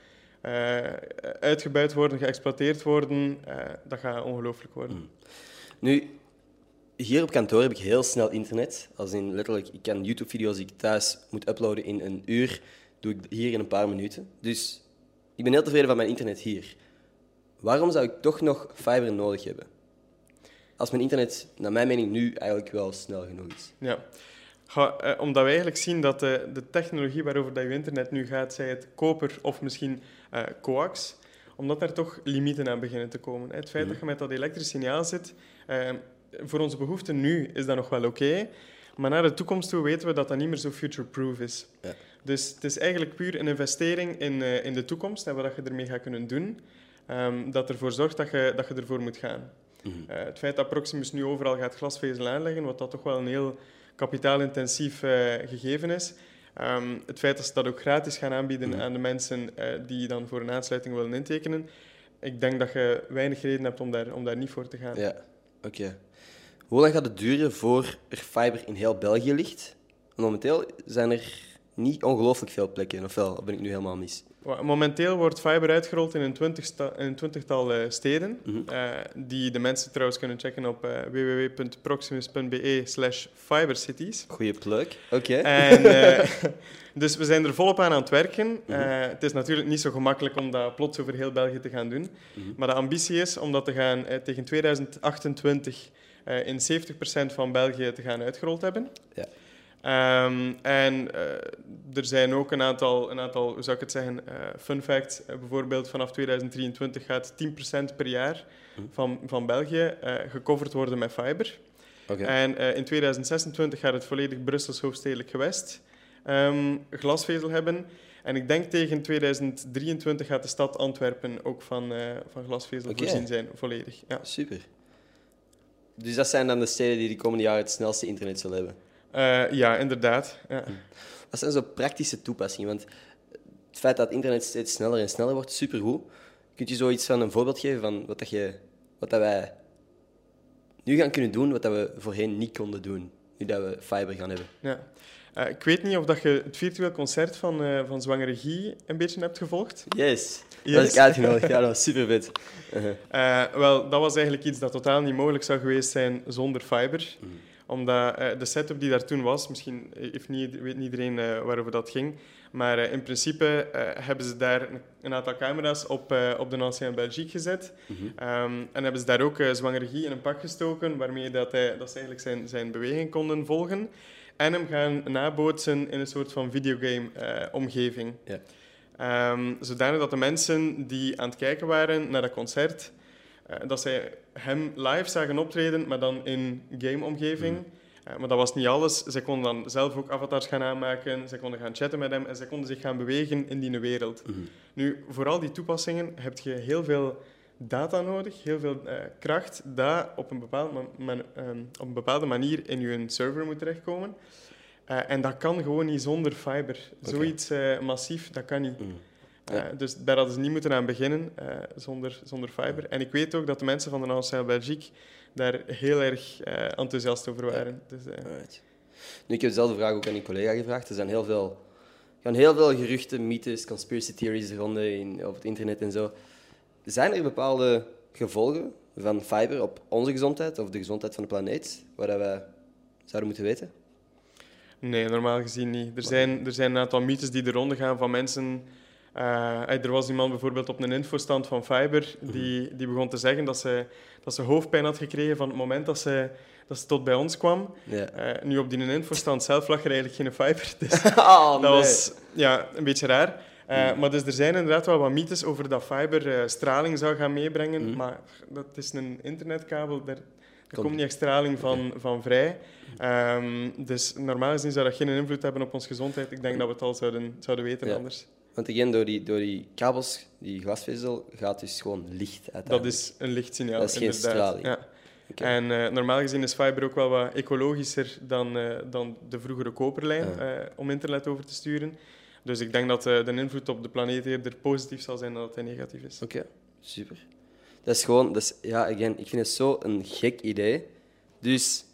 uitgebuit 1.39 1.93
worden, 1.93 2.17
geëxploiteerd 2.17 2.83
worden. 2.83 3.37
dat 3.83 3.99
gaat 3.99 4.23
ongelooflijk 4.23 4.73
worden. 4.73 4.97
Mm. 4.97 5.09
Nu, 5.79 6.09
hier 6.95 7.23
op 7.23 7.31
kantoor 7.31 7.61
heb 7.61 7.71
ik 7.71 7.77
heel 7.77 8.03
snel 8.03 8.31
internet. 8.31 8.89
Als 8.95 9.13
in 9.13 9.33
letterlijk, 9.33 9.67
ik 9.67 9.81
kan 9.81 10.03
YouTube-video's 10.03 10.55
die 10.55 10.65
ik 10.65 10.77
thuis 10.77 11.17
moet 11.29 11.49
uploaden 11.49 11.83
in 11.83 12.01
een 12.01 12.21
uur, 12.25 12.61
doe 12.99 13.13
ik 13.13 13.19
hier 13.29 13.51
in 13.51 13.59
een 13.59 13.67
paar 13.67 13.89
minuten. 13.89 14.29
Dus 14.39 14.81
ik 15.35 15.43
ben 15.43 15.53
heel 15.53 15.63
tevreden 15.63 15.87
van 15.87 15.97
mijn 15.97 16.09
internet 16.09 16.39
hier. 16.39 16.75
Waarom 17.59 17.91
zou 17.91 18.05
ik 18.05 18.21
toch 18.21 18.41
nog 18.41 18.67
fiber 18.73 19.13
nodig 19.13 19.43
hebben? 19.43 19.65
Als 20.77 20.89
mijn 20.91 21.01
internet, 21.01 21.47
naar 21.57 21.71
mijn 21.71 21.87
mening, 21.87 22.11
nu 22.11 22.33
eigenlijk 22.33 22.71
wel 22.71 22.91
snel 22.91 23.21
genoeg 23.21 23.47
is. 23.47 23.73
Ja. 23.77 23.97
Eh, 24.75 25.19
omdat 25.19 25.43
we 25.43 25.47
eigenlijk 25.49 25.77
zien 25.77 26.01
dat 26.01 26.19
de, 26.19 26.49
de 26.53 26.69
technologie 26.69 27.23
waarover 27.23 27.53
dat 27.53 27.63
je 27.63 27.69
internet 27.69 28.11
nu 28.11 28.25
gaat, 28.25 28.53
zij 28.53 28.69
het 28.69 28.87
koper 28.95 29.37
of 29.41 29.61
misschien 29.61 30.01
uh, 30.33 30.43
coax, 30.61 31.15
omdat 31.55 31.79
daar 31.79 31.93
toch 31.93 32.19
limieten 32.23 32.69
aan 32.69 32.79
beginnen 32.79 33.09
te 33.09 33.17
komen. 33.17 33.55
Het 33.55 33.69
feit 33.69 33.87
dat 33.87 33.99
je 33.99 34.05
met 34.05 34.19
dat 34.19 34.31
elektrisch 34.31 34.69
signaal 34.69 35.03
zit, 35.03 35.33
uh, 35.69 35.89
voor 36.39 36.59
onze 36.59 36.77
behoeften 36.77 37.21
nu 37.21 37.49
is 37.53 37.65
dat 37.65 37.75
nog 37.75 37.89
wel 37.89 38.05
oké, 38.05 38.07
okay, 38.07 38.49
maar 38.95 39.09
naar 39.09 39.23
de 39.23 39.33
toekomst 39.33 39.69
toe 39.69 39.83
weten 39.83 40.07
we 40.07 40.13
dat 40.13 40.27
dat 40.27 40.37
niet 40.37 40.47
meer 40.47 40.57
zo 40.57 40.71
future-proof 40.71 41.39
is. 41.39 41.65
Ja. 41.81 41.93
Dus 42.23 42.51
het 42.55 42.63
is 42.63 42.77
eigenlijk 42.77 43.15
puur 43.15 43.39
een 43.39 43.47
investering 43.47 44.19
in, 44.19 44.41
eh, 44.41 44.65
in 44.65 44.73
de 44.73 44.85
toekomst 44.85 45.27
en 45.27 45.35
wat 45.35 45.55
je 45.55 45.61
ermee 45.61 45.85
gaat 45.85 46.01
kunnen 46.01 46.27
doen, 46.27 46.59
ehm, 47.05 47.51
dat 47.51 47.69
ervoor 47.69 47.91
zorgt 47.91 48.17
dat 48.17 48.31
je, 48.31 48.53
dat 48.55 48.67
je 48.67 48.73
ervoor 48.73 49.01
moet 49.01 49.17
gaan. 49.17 49.51
Mhm. 49.83 49.93
Eh, 50.07 50.23
het 50.23 50.39
feit 50.39 50.55
dat 50.55 50.69
Proximus 50.69 51.11
nu 51.11 51.25
overal 51.25 51.57
gaat 51.57 51.75
glasvezel 51.75 52.27
aanleggen, 52.27 52.63
wat 52.63 52.77
dat 52.77 52.91
toch 52.91 53.03
wel 53.03 53.17
een 53.17 53.27
heel 53.27 53.59
kapitaalintensief 53.95 54.99
gegeven 55.45 55.89
is. 55.89 56.13
Ehm, 56.53 56.97
het 57.05 57.19
feit 57.19 57.37
dat 57.37 57.45
ze 57.45 57.53
dat 57.53 57.67
ook 57.67 57.81
gratis 57.81 58.17
gaan 58.17 58.33
aanbieden 58.33 58.69
Mhm. 58.69 58.79
aan 58.81 58.93
de 58.93 58.99
mensen 58.99 59.57
eh, 59.57 59.79
die 59.87 60.07
dan 60.07 60.27
voor 60.27 60.41
een 60.41 60.51
aansluiting 60.51 60.95
willen 60.95 61.13
intekenen, 61.13 61.69
ik 62.19 62.41
denk 62.41 62.59
dat 62.59 62.71
je 62.73 63.03
weinig 63.09 63.41
reden 63.41 63.63
hebt 63.65 63.79
om 63.79 63.91
daar, 63.91 64.13
om 64.13 64.25
daar 64.25 64.37
niet 64.37 64.49
voor 64.49 64.67
te 64.67 64.77
gaan. 64.77 64.95
Ja, 64.95 65.15
oké. 65.63 65.97
Hoe 66.67 66.81
lang 66.81 66.93
gaat 66.93 67.05
het 67.05 67.17
duren 67.17 67.51
voor 67.51 67.97
er 68.09 68.17
fiber 68.17 68.61
in 68.67 68.73
heel 68.73 68.97
België 68.97 69.33
ligt? 69.33 69.75
Momenteel 70.15 70.65
zijn 70.85 71.11
er 71.11 71.41
niet 71.81 72.03
ongelooflijk 72.03 72.51
veel 72.51 72.71
plekken, 72.71 73.03
ofwel 73.03 73.33
of 73.33 73.43
ben 73.43 73.53
ik 73.53 73.59
nu 73.59 73.69
helemaal 73.69 73.95
mis? 73.97 74.23
Momenteel 74.61 75.17
wordt 75.17 75.39
fiber 75.39 75.69
uitgerold 75.69 76.15
in 76.15 76.21
een, 76.21 76.33
twintigsta- 76.33 76.93
in 76.97 77.05
een 77.05 77.15
twintigtal 77.15 77.73
eh, 77.73 77.79
steden, 77.89 78.39
Mhm. 78.45 78.69
eh, 78.69 78.89
die 79.15 79.51
de 79.51 79.59
mensen 79.59 79.91
trouwens 79.91 80.19
kunnen 80.19 80.39
checken 80.39 80.65
op 80.65 80.85
eh, 80.85 80.99
www.proximus.be 81.11 82.81
slash 82.85 83.25
fibercities. 83.33 84.25
Goeie 84.27 84.53
plug. 84.53 84.87
Oké. 85.11 85.41
Dus 86.93 87.15
we 87.17 87.25
zijn 87.25 87.45
er 87.45 87.53
volop 87.53 87.79
aan 87.79 87.91
aan 87.91 87.99
het 88.01 88.09
werken. 88.09 88.59
Mhm. 88.67 88.79
Het 88.89 89.23
is 89.23 89.33
natuurlijk 89.33 89.67
niet 89.67 89.81
zo 89.81 89.91
gemakkelijk 89.91 90.39
om 90.39 90.51
dat 90.51 90.75
plots 90.75 90.99
over 90.99 91.13
heel 91.13 91.31
België 91.31 91.59
te 91.59 91.69
gaan 91.69 91.89
doen. 91.89 92.09
Mhm. 92.33 92.45
Maar 92.57 92.67
de 92.67 92.73
ambitie 92.73 93.21
is 93.21 93.37
om 93.37 93.51
dat 93.51 93.65
te 93.65 93.73
gaan, 93.73 94.05
tegen 94.23 94.43
2028 94.43 95.89
eh, 96.23 96.47
in 96.47 96.59
70% 96.59 97.33
van 97.33 97.51
België 97.51 97.91
te 97.93 98.01
gaan 98.01 98.21
uitgerold 98.21 98.61
hebben. 98.61 98.89
Ja. 99.13 99.25
Ehm, 99.81 100.53
en 100.61 101.13
eh, 101.13 101.21
er 101.93 102.05
zijn 102.05 102.33
ook 102.33 102.51
een 102.51 102.61
aantal, 102.61 103.11
een 103.11 103.19
aantal 103.19 103.53
hoe 103.53 103.63
zou 103.63 103.75
ik 103.75 103.81
het 103.81 103.91
zeggen, 103.91 104.27
eh, 104.27 104.33
fun 104.59 104.81
facts. 104.81 105.25
Eh, 105.25 105.35
bijvoorbeeld 105.37 105.89
vanaf 105.89 106.11
2023 106.11 107.05
gaat 107.05 107.33
10% 107.35 107.95
per 107.95 108.07
jaar 108.07 108.45
Mhm. 108.75 108.87
van, 108.91 109.19
van 109.25 109.45
België 109.45 109.93
gecoverd 110.29 110.73
worden 110.73 110.97
met 110.97 111.11
fiber. 111.11 111.59
Oké. 112.07 112.23
En 112.23 112.57
in 112.75 112.83
2026 112.83 113.79
gaat 113.79 113.93
het 113.93 114.05
volledig 114.05 114.43
Brussels 114.43 114.79
hoofdstedelijk 114.79 115.29
gewest 115.29 115.81
ehm, 116.25 116.77
glasvezel 116.89 117.49
hebben. 117.49 117.85
En 118.23 118.35
ik 118.35 118.47
denk 118.47 118.69
tegen 118.69 119.01
2023 119.01 120.27
gaat 120.27 120.41
de 120.41 120.47
stad 120.47 120.77
Antwerpen 120.77 121.45
ook 121.45 121.61
van, 121.61 121.93
van 122.31 122.43
glasvezel 122.43 122.91
voorzien 122.95 123.27
zijn, 123.27 123.47
volledig. 123.53 124.03
Ja. 124.07 124.19
Super. 124.21 124.59
Dus 125.95 126.15
dat 126.15 126.27
zijn 126.27 126.47
dan 126.47 126.59
de 126.59 126.65
steden 126.65 126.97
die 126.97 127.07
de 127.09 127.15
komende 127.15 127.43
jaren 127.43 127.61
het 127.61 127.71
snelste 127.71 128.05
internet 128.05 128.39
zullen 128.39 128.57
hebben. 128.57 128.75
Eh, 129.11 129.51
ja, 129.51 129.77
inderdaad. 129.77 130.37
Ja. 130.49 130.63
Wat 131.29 131.39
zijn 131.39 131.51
zo 131.51 131.61
praktische 131.61 132.21
toepassingen? 132.21 132.67
Want 132.67 132.85
het 133.69 133.79
feit 133.79 133.97
dat 133.97 134.11
internet 134.11 134.43
steeds 134.43 134.73
sneller 134.73 134.99
en 134.99 135.09
sneller 135.09 135.33
wordt, 135.33 135.51
supergoed. 135.51 136.01
Kunt 136.55 136.69
je 136.69 136.75
zoiets 136.75 137.05
van 137.05 137.21
een 137.21 137.31
voorbeeld 137.31 137.59
geven 137.59 137.81
van 137.81 138.05
wat, 138.05 138.19
dat 138.19 138.29
je, 138.29 138.53
wat 138.99 139.09
dat 139.09 139.19
wij 139.19 139.53
nu 140.83 140.97
gaan 140.97 141.11
kunnen 141.11 141.31
doen, 141.31 141.51
wat 141.51 141.61
dat 141.61 141.71
we 141.71 141.93
voorheen 141.97 142.37
niet 142.37 142.57
konden 142.57 142.81
doen, 142.81 143.11
nu 143.37 143.45
dat 143.45 143.61
we 143.61 143.77
fiber 143.79 144.13
gaan 144.15 144.29
hebben? 144.29 144.47
Ja. 144.59 144.87
Eh, 145.33 145.49
ik 145.49 145.63
weet 145.63 145.83
niet 145.83 145.97
of 145.97 146.05
dat 146.05 146.21
je 146.21 146.41
het 146.45 146.57
virtueel 146.57 146.91
concert 146.91 147.35
van, 147.35 147.63
eh 147.63 147.87
van 147.87 148.01
Zwangere 148.01 148.35
Guy 148.35 148.75
een 148.85 148.97
beetje 148.97 149.19
hebt 149.19 149.37
gevolgd. 149.37 149.85
Yes. 149.95 150.43
Yes. 150.63 150.75
Dat 150.75 150.83
is 150.83 150.91
ik 150.93 150.99
uitgenodigd. 150.99 151.47
Ja, 151.47 151.59
dat 151.59 151.67
was 151.67 151.83
super 151.83 152.07
vet. 152.07 152.31
Wel, 153.59 153.89
dat 153.89 153.99
was 153.99 154.15
eigenlijk 154.15 154.45
iets 154.45 154.59
dat 154.59 154.71
totaal 154.71 155.01
niet 155.01 155.15
mogelijk 155.15 155.43
zou 155.43 155.59
geweest 155.59 155.91
zijn 155.91 156.23
zonder 156.27 156.61
fiber. 156.61 157.15
Mhm. 157.19 157.31
Omdat 157.71 158.17
eh, 158.17 158.39
de 158.39 158.45
setup 158.45 158.79
die 158.79 158.89
daar 158.89 159.05
toen 159.05 159.21
was, 159.21 159.47
misschien 159.47 159.93
heeft 159.97 160.29
niet, 160.29 160.61
weet 160.61 160.75
niet 160.75 160.83
iedereen 160.83 161.19
eh, 161.19 161.41
waarover 161.41 161.71
dat 161.71 161.89
ging, 161.89 162.15
maar 162.51 162.77
eh, 162.77 162.91
in 162.91 163.03
principe 163.03 163.67
hebben 163.99 164.25
ze 164.25 164.37
daar 164.37 164.67
een, 165.01 165.13
aantal 165.13 165.35
camera's 165.37 165.87
op, 165.87 166.15
op 166.37 166.49
de 166.49 166.57
Ancien 166.57 166.95
Belgique 166.95 167.31
gezet. 167.31 167.73
Mhm. 167.85 167.99
Ehm, 168.15 168.51
en 168.71 168.83
hebben 168.83 168.99
ze 168.99 169.05
daar 169.05 169.21
ook 169.21 169.39
uh, 169.39 169.53
Zwangere 169.53 169.87
Guy 169.87 170.05
in 170.05 170.11
een 170.11 170.21
pak 170.21 170.39
gestoken, 170.39 170.97
waarmee 170.97 171.29
dat, 171.29 171.51
hij, 171.51 171.77
dat 171.77 171.87
ze 171.89 171.99
eigenlijk 171.99 172.21
zijn, 172.27 172.47
zijn 172.47 172.71
beweging 172.71 173.09
konden 173.09 173.45
volgen. 173.45 173.89
En 174.35 174.53
hem 174.53 174.67
gaan 174.67 175.03
nabootsen 175.05 175.91
in 175.91 175.99
een 175.99 176.07
soort 176.07 176.31
van 176.31 176.51
videogame-omgeving. 176.51 178.13
Ehm, 178.97 179.53
zodanig 179.59 179.99
dat 179.99 180.09
de 180.09 180.17
mensen 180.17 180.87
die 180.87 181.21
aan 181.21 181.29
het 181.29 181.37
kijken 181.37 181.67
waren 181.67 182.11
naar 182.11 182.21
dat 182.21 182.31
concert, 182.31 182.91
dat 183.67 183.81
zij 183.81 184.13
hem 184.33 184.71
live 184.75 185.09
zagen 185.09 185.37
optreden, 185.37 185.87
maar 185.87 185.99
dan 185.99 186.25
in 186.25 186.63
game-omgeving. 186.77 187.57
Eh, 188.03 188.17
maar 188.17 188.27
dat 188.27 188.37
was 188.37 188.55
niet 188.55 188.67
alles. 188.67 189.03
Zij 189.03 189.21
konden 189.21 189.43
dan 189.53 189.69
zelf 189.69 189.95
ook 189.95 190.09
avatars 190.09 190.47
gaan 190.47 190.63
aanmaken, 190.63 191.27
zij 191.27 191.37
konden 191.37 191.59
gaan 191.59 191.75
chatten 191.75 191.99
met 191.99 192.11
hem 192.11 192.25
en 192.25 192.35
zij 192.35 192.47
konden 192.47 192.67
zich 192.67 192.81
gaan 192.81 192.97
bewegen 192.97 193.49
in 193.49 193.59
die 193.59 193.79
wereld. 193.79 194.23
Mhm. 194.27 194.39
Nu, 194.73 195.03
voor 195.09 195.27
al 195.27 195.39
die 195.39 195.51
toepassingen 195.51 196.11
heb 196.15 196.39
je 196.39 196.51
heel 196.51 196.83
veel 196.83 197.21
data 197.57 198.01
nodig, 198.01 198.43
heel 198.43 198.59
veel 198.59 198.81
eh, 198.85 198.95
kracht, 199.19 199.61
dat 199.65 200.07
op 200.15 200.31
een, 200.31 200.39
bepaalde 200.39 200.79
man- 200.97 201.23
ehm, 201.35 201.59
op 201.79 201.87
een 201.87 201.93
bepaalde 201.93 202.25
manier 202.25 202.69
in 202.69 202.79
je 202.79 203.03
server 203.07 203.45
moet 203.45 203.59
terechtkomen. 203.59 204.15
Eh, 204.85 205.09
en 205.09 205.21
dat 205.21 205.37
kan 205.37 205.63
gewoon 205.63 205.85
niet 205.85 206.01
zonder 206.01 206.31
fiber. 206.31 206.79
Zoiets 207.01 207.49
eh, 207.49 207.79
massief, 207.79 208.29
dat 208.29 208.45
kan 208.45 208.61
niet. 208.61 208.79
Mhm. 208.79 208.89
Eh, 209.51 209.57
Ja. 209.57 209.71
dus 209.77 209.95
daar 210.03 210.15
hadden 210.15 210.33
ze 210.33 210.39
niet 210.39 210.51
moeten 210.51 210.71
aan 210.73 210.85
beginnen 210.85 211.31
eh, 211.35 211.57
zonder, 211.75 212.21
zonder 212.23 212.49
fiber. 212.49 212.87
En 212.89 213.01
ik 213.01 213.11
weet 213.11 213.35
ook 213.35 213.47
dat 213.47 213.59
de 213.59 213.65
mensen 213.65 213.91
van 213.91 214.01
de 214.01 214.07
Ancien 214.07 214.45
Belgique 214.45 214.89
daar 215.33 215.61
heel 215.65 216.01
erg 216.01 216.41
eh, 216.41 216.63
enthousiast 216.79 217.27
over 217.27 217.45
waren. 217.45 217.81
Dus, 217.87 218.05
eh. 218.05 218.23
Nu, 219.27 219.35
ik 219.35 219.41
heb 219.41 219.49
dezelfde 219.49 219.75
vraag 219.75 219.93
ook 219.93 220.07
aan 220.07 220.15
een 220.15 220.23
collega 220.23 220.53
gevraagd. 220.53 220.89
Er 220.89 220.95
zijn 220.95 221.07
heel 221.07 221.23
veel, 221.23 221.65
gaan 222.23 222.33
heel 222.33 222.55
veel 222.55 222.75
geruchten, 222.75 223.27
mythes, 223.27 223.65
conspiracy 223.65 224.13
theories 224.13 224.51
ronden 224.53 224.99
in, 224.99 225.27
op 225.27 225.35
het 225.35 225.45
internet 225.45 225.81
en 225.81 225.91
zo. 225.91 226.11
Zijn 226.85 227.13
er 227.13 227.23
bepaalde 227.23 227.85
gevolgen 228.13 228.73
van 228.97 229.21
fiber 229.21 229.61
op 229.61 229.81
onze 229.87 230.11
gezondheid 230.11 230.59
of 230.59 230.69
de 230.69 230.77
gezondheid 230.77 231.13
van 231.13 231.23
de 231.23 231.29
planeet, 231.29 231.83
waar 231.95 232.07
wij 232.17 232.43
zouden 233.05 233.25
moeten 233.25 233.43
weten? 233.43 233.71
Nee, 234.79 235.07
normaal 235.09 235.41
gezien 235.41 235.69
niet. 235.69 235.91
Er 235.97 236.03
zijn, 236.03 236.45
er 236.45 236.51
zijn 236.53 236.71
een 236.71 236.77
aantal 236.77 237.01
mythes 237.01 237.31
die 237.31 237.43
er 237.43 237.51
ronde 237.53 237.75
gaan 237.75 237.97
van 237.97 238.11
mensen. 238.11 238.63
Eh, 239.13 239.83
er 239.83 239.91
was 239.91 240.09
iemand 240.09 240.29
bijvoorbeeld 240.29 240.69
op 240.69 240.81
een 240.81 240.91
infostand 240.91 241.47
van 241.47 241.63
Fiber 241.65 242.15
die, 242.19 242.75
die 242.75 242.87
begon 242.87 243.09
te 243.09 243.17
zeggen 243.17 243.45
dat 243.45 243.57
ze, 243.57 243.85
dat 244.23 244.33
ze 244.33 244.41
hoofdpijn 244.41 244.85
had 244.85 244.97
gekregen 244.97 245.37
van 245.37 245.47
het 245.47 245.57
moment 245.57 245.85
dat 245.85 245.99
ze, 245.99 246.29
dat 246.67 246.79
ze 246.79 246.85
tot 246.85 247.03
bij 247.03 247.13
ons 247.13 247.37
kwam. 247.37 247.73
Eh, 247.89 248.31
nu 248.43 248.57
op 248.57 248.69
die 248.69 248.91
infostand 248.91 249.43
zelf 249.43 249.67
lag 249.67 249.83
er 249.83 249.91
eigenlijk 249.91 250.15
geen 250.15 250.33
Fiber. 250.45 250.73
Dus 250.79 251.01
Oh, 251.17 251.61
dat 251.61 251.71
was 251.71 252.13
ja, 252.33 252.67
een 252.75 252.83
beetje 252.83 253.07
raar. 253.07 253.41
Eh, 253.65 253.93
Maar 253.97 254.11
dus 254.11 254.23
er 254.25 254.31
zijn 254.31 254.55
inderdaad 254.55 254.85
wel 254.85 254.97
wat 254.97 255.11
mythes 255.11 255.43
over 255.43 255.69
dat 255.69 255.83
fiber 255.83 256.49
straling 256.49 256.97
zou 256.97 257.15
gaan 257.15 257.33
meebrengen. 257.33 257.85
Mhm. 257.87 257.97
Maar 257.97 258.19
dat 258.49 258.65
is 258.75 258.93
een 258.93 259.19
internetkabel, 259.21 260.03
daar, 260.03 260.17
Komt- 260.73 260.91
niet 260.91 260.99
echt 260.99 261.11
straling 261.11 261.59
van, 261.59 261.93
van 261.97 262.21
vrij. 262.23 262.57
Ehm, 262.97 263.69
dus 263.77 264.13
normaal 264.17 264.51
gezien 264.51 264.71
zou 264.71 264.85
dat 264.85 264.95
geen 264.95 265.07
invloed 265.09 265.41
hebben 265.41 265.61
op 265.61 265.73
onze 265.73 265.87
gezondheid. 265.87 266.31
Ik 266.31 266.41
denk 266.41 266.57
dat 266.57 266.67
we 266.67 266.73
het 266.73 266.81
al 266.81 266.93
zouden, 266.95 267.35
zouden 267.39 267.65
weten 267.65 267.87
Ja. 267.87 267.95
anders. 267.95 268.27
Want 268.53 268.69
again, 268.69 268.91
door 268.91 269.05
die, 269.05 269.23
door 269.23 269.37
die 269.37 269.67
kabels, 269.75 270.25
die 270.37 270.61
glasvezel, 270.61 271.25
gaat 271.35 271.59
dus 271.59 271.81
gewoon 271.81 272.05
licht 272.09 272.53
uit. 272.53 272.67
Dat 272.67 272.85
is 272.85 273.13
een 273.17 273.31
lichtsignaal, 273.31 273.79
Dat 273.79 273.89
is 273.89 273.97
geen 273.97 274.11
inderdaad. 274.11 274.31
straling. 274.31 274.65
Ja. 274.65 274.87
En 275.35 275.71
eh, 275.71 275.91
normaal 275.91 276.19
gezien 276.19 276.43
is 276.43 276.53
fiber 276.53 276.83
ook 276.83 276.95
wel 276.95 277.09
wat 277.09 277.33
ecologischer 277.33 278.17
dan, 278.21 278.57
eh, 278.57 278.77
dan 278.89 279.17
de 279.29 279.39
vroegere 279.39 279.71
koperlijn 279.71 280.27
Ja. 280.37 280.55
eh, 280.59 280.67
om 280.75 280.89
internet 280.89 281.27
over 281.27 281.45
te 281.45 281.53
sturen. 281.53 281.97
Dus 282.43 282.59
ik 282.59 282.71
denk 282.71 282.87
dat 282.87 283.03
de 283.03 283.23
invloed 283.35 283.69
op 283.69 283.83
de 283.83 283.89
planeet 283.89 284.25
eerder 284.25 284.55
positief 284.55 285.01
zal 285.01 285.17
zijn 285.17 285.33
dan 285.33 285.41
dat 285.45 285.55
hij 285.55 285.63
negatief 285.63 286.03
is. 286.03 286.21
Oké, 286.21 286.45
super. 286.81 287.25
Dat 287.83 287.95
is 287.95 288.03
gewoon, 288.03 288.33
dat 288.33 288.41
is, 288.41 288.53
ja, 288.61 288.85
again, 288.93 289.11
ik 289.19 289.27
vind 289.27 289.41
het 289.41 289.47
zo 289.47 289.77
een 289.83 290.05
gek 290.05 290.41
idee. 290.41 290.83
Dus 291.39 291.85